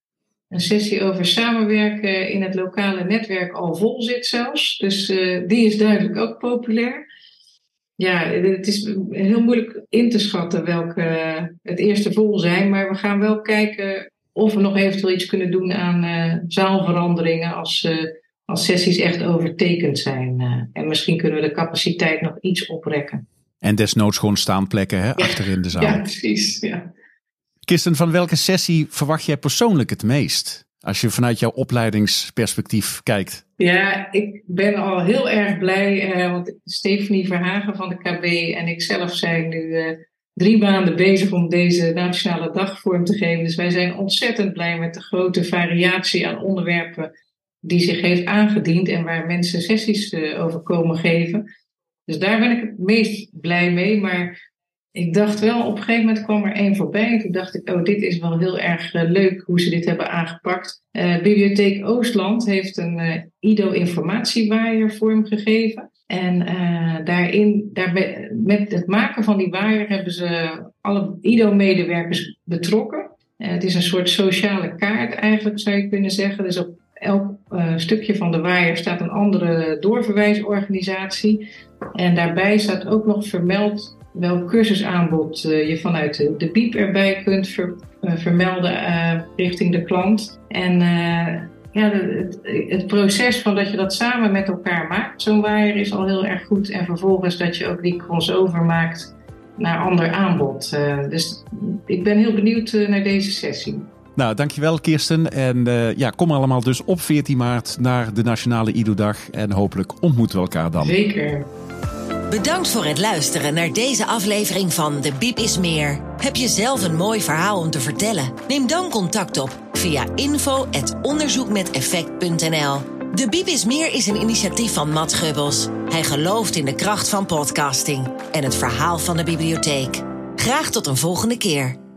een 0.48 0.60
sessie 0.60 1.02
over 1.04 1.26
samenwerken 1.26 2.30
in 2.30 2.42
het 2.42 2.56
lokale 2.56 3.04
netwerk 3.04 3.54
al 3.54 3.76
vol 3.76 4.02
zit 4.02 4.26
zelfs. 4.26 4.78
Dus 4.78 5.10
uh, 5.10 5.48
die 5.48 5.66
is 5.66 5.78
duidelijk 5.78 6.18
ook 6.18 6.40
populair. 6.40 7.08
Ja, 7.96 8.24
het 8.28 8.68
is 8.68 8.94
heel 9.10 9.42
moeilijk 9.42 9.82
in 9.90 10.10
te 10.10 10.20
schatten 10.20 10.66
welke 10.66 11.02
het 11.62 11.80
eerste 11.80 12.14
vol 12.14 12.40
zijn. 12.40 12.70
Maar 12.70 12.90
we 12.90 12.96
gaan 12.96 13.20
wel 13.20 13.42
kijken 13.42 14.12
of 14.32 14.54
we 14.54 14.62
nog 14.62 14.78
eventueel 14.78 15.14
iets 15.14 15.26
kunnen 15.26 15.52
doen 15.52 15.74
aan 15.74 16.44
zaalveranderingen 16.48 17.56
als, 17.56 17.88
als 18.50 18.66
sessies 18.66 18.98
echt 18.98 19.24
overtekend 19.24 20.00
zijn. 20.00 20.40
Uh, 20.40 20.64
en 20.74 20.88
misschien 20.88 21.18
kunnen 21.18 21.42
we 21.42 21.48
de 21.48 21.54
capaciteit 21.54 22.22
nog 22.22 22.40
iets 22.40 22.66
oprekken. 22.66 23.28
En 23.60 23.76
desnoods 23.76 24.18
gewoon 24.18 24.38
staanplekken 24.38 25.00
hè, 25.00 25.08
ja. 25.08 25.14
achterin 25.14 25.62
de 25.62 25.70
zaal. 25.76 25.82
Ja, 25.82 25.98
precies. 25.98 26.60
Ja. 26.60 26.94
Kirsten, 27.66 27.96
van 27.96 28.12
welke 28.12 28.36
sessie 28.36 28.88
verwacht 28.90 29.26
jij 29.26 29.38
persoonlijk 29.38 29.90
het 29.90 30.04
meest? 30.04 30.68
Als 30.80 31.02
je 31.02 31.10
vanuit 31.10 31.40
jouw 31.40 31.50
opleidingsperspectief 31.50 33.04
kijkt. 33.04 33.46
Ja, 33.56 34.12
ik 34.12 34.44
ben 34.46 34.76
al 34.76 35.04
heel 35.04 35.30
erg 35.30 35.58
blij, 35.58 36.16
uh, 36.16 36.32
want 36.32 36.54
Stephanie 36.64 37.28
Verhagen 37.28 37.76
van 37.76 37.90
de 37.90 37.98
KB 37.98 38.24
en 38.56 38.68
ik 38.68 38.82
zelf 38.82 39.16
zijn 39.16 39.50
nu 39.50 39.58
uh, 39.58 39.98
drie 40.34 40.58
maanden 40.58 40.96
bezig 40.96 41.32
om 41.32 41.50
deze 41.50 41.92
nationale 41.94 42.52
dag 42.52 42.80
vorm 42.80 43.06
te 43.06 43.18
geven. 43.18 43.44
Dus 43.44 43.56
wij 43.56 43.70
zijn 43.70 43.96
ontzettend 43.96 44.54
blij 44.54 44.80
met 44.80 44.94
de 44.94 45.02
grote 45.02 45.44
variatie 45.44 46.28
aan 46.28 46.44
onderwerpen 46.44 47.12
die 47.60 47.80
zich 47.80 48.02
heeft 48.02 48.26
aangediend 48.26 48.88
en 48.88 49.04
waar 49.04 49.26
mensen 49.26 49.62
sessies 49.62 50.14
uh, 50.14 50.44
over 50.44 50.60
komen 50.60 50.98
geven. 50.98 51.54
Dus 52.06 52.20
daar 52.20 52.40
ben 52.40 52.52
ik 52.52 52.62
het 52.62 52.78
meest 52.78 53.30
blij 53.42 53.72
mee. 53.72 54.00
Maar 54.00 54.52
ik 54.92 55.14
dacht 55.14 55.40
wel, 55.40 55.66
op 55.66 55.78
een 55.78 55.84
gegeven 55.84 56.06
moment 56.06 56.24
kwam 56.24 56.44
er 56.44 56.56
één 56.56 56.76
voorbij. 56.76 57.12
En 57.12 57.20
toen 57.20 57.32
dacht 57.32 57.56
ik, 57.56 57.70
oh, 57.70 57.84
dit 57.84 58.02
is 58.02 58.20
wel 58.20 58.40
heel 58.40 58.60
erg 58.60 58.94
uh, 58.94 59.10
leuk 59.10 59.42
hoe 59.46 59.60
ze 59.62 59.70
dit 59.70 59.86
hebben 59.86 60.12
aangepakt. 60.12 60.84
Uh, 60.92 61.22
Bibliotheek 61.22 61.86
Oostland 61.86 62.46
heeft 62.46 62.78
een 62.78 63.00
uh, 63.00 63.16
IDO-informatiewaaier 63.40 64.92
vormgegeven. 64.92 65.92
En 66.06 66.46
daarin, 67.04 67.70
daarbij, 67.74 68.32
met 68.44 68.72
het 68.72 68.88
maken 68.88 69.24
van 69.24 69.38
die 69.38 69.50
waaier 69.50 69.90
hebben 69.90 70.14
ze 70.14 70.62
alle 70.82 71.18
IDO-medewerkers 71.22 72.38
betrokken. 72.44 73.12
het 73.38 73.64
is 73.64 73.76
een 73.76 73.82
soort 73.82 74.10
sociale 74.10 74.76
kaart 74.76 75.14
eigenlijk, 75.14 75.60
zou 75.60 75.78
je 75.78 75.90
kunnen 75.90 76.12
zeggen. 76.12 76.44
Dus 76.44 76.58
op 76.58 76.79
elk 77.00 77.32
stukje 77.76 78.16
van 78.16 78.32
de 78.32 78.42
waaier 78.42 78.78
staat 78.78 79.02
een 79.02 79.10
andere 79.10 79.78
doorverwijsorganisatie. 79.80 81.50
En 81.94 82.16
daarbij 82.16 82.58
staat 82.58 82.88
ook 82.88 83.06
nog 83.06 83.28
vermeld 83.28 83.98
welk 84.14 84.50
cursusaanbod 84.50 85.44
uh, 85.44 85.70
je 85.70 85.80
vanuit 85.80 86.18
de, 86.18 86.36
de 86.38 86.70
erbij 86.78 87.22
kunt 87.24 87.58
uh, 87.58 88.16
vermelden 88.16 88.74
richting 89.36 89.72
de 89.72 89.84
klant. 89.84 90.42
En 90.48 90.80
ja, 91.72 91.90
het, 91.92 92.40
het, 92.68 92.88
proces 92.88 93.42
van 93.42 93.56
dat 93.56 93.72
je 93.72 93.78
dat 93.78 93.94
samen 93.94 94.32
met 94.32 94.48
elkaar 94.48 94.88
maakt, 94.88 95.22
zo'n 95.22 95.42
waaier, 95.42 95.76
is 95.76 95.94
al 95.94 96.08
heel 96.08 96.26
erg 96.26 96.46
goed. 96.46 96.70
En 96.70 96.86
vervolgens 96.86 97.38
dat 97.38 97.58
je 97.58 97.68
ook 97.68 97.82
die 97.82 97.96
crossover 97.98 98.64
maakt 98.64 99.16
naar 99.56 99.80
ander 99.80 100.12
aanbod. 100.12 100.70
dus 101.10 101.44
ik 101.86 102.04
ben 102.04 102.18
heel 102.18 102.34
benieuwd 102.34 102.86
naar 102.88 103.04
deze 103.04 103.32
sessie. 103.32 103.82
Nou, 104.20 104.36
dankjewel 104.36 104.80
Kirsten. 104.80 105.32
En 105.32 105.66
ja, 105.98 106.10
kom 106.10 106.32
allemaal 106.32 106.62
dus 106.62 106.84
op 106.84 107.02
14 107.02 107.38
maart 107.38 107.78
naar 107.80 108.14
de 108.14 108.24
Nationale 108.24 108.72
IDO-dag. 108.72 109.30
En 109.30 109.52
hopelijk 109.52 109.94
ontmoeten 110.02 110.36
we 110.36 110.42
elkaar 110.42 110.72
dan. 110.72 110.86
Zeker. 110.86 111.46
Bedankt 112.30 112.70
voor 112.70 112.86
het 112.86 113.00
luisteren 113.00 113.54
naar 113.54 113.74
deze 113.74 114.06
aflevering 114.06 114.74
van 114.74 115.02
De 115.02 115.12
Biep 115.20 115.38
is 115.38 115.58
Meer. 115.58 116.00
Heb 116.18 116.36
je 116.36 116.48
zelf 116.48 116.84
een 116.84 116.96
mooi 116.96 117.22
verhaal 117.22 117.60
om 117.60 117.70
te 117.70 117.80
vertellen? 117.80 118.32
Neem 118.48 118.68
dan 118.68 118.90
contact 118.90 119.38
op 119.38 119.60
via 119.72 120.06
info.onderzoekmeteffect.nl. 120.16 122.82
De 123.14 123.30
Biep 123.30 123.48
is 123.48 123.66
Meer 123.66 123.94
is 123.94 124.08
een 124.08 124.22
initiatief 124.22 124.74
van 124.74 124.92
Matt 124.92 125.14
Gubbels. 125.14 125.68
Hij 125.90 126.04
gelooft 126.04 126.56
in 126.56 126.66
de 126.66 126.76
kracht 126.76 127.10
van 127.10 127.26
podcasting 127.26 128.08
en 128.32 128.44
het 128.44 128.56
verhaal 128.56 129.00
van 129.00 129.18
de 129.18 129.24
bibliotheek. 129.24 130.02
Graag 130.36 130.70
tot 130.70 130.88
een 130.88 130.98
volgende 130.98 131.38
keer. 131.38 131.88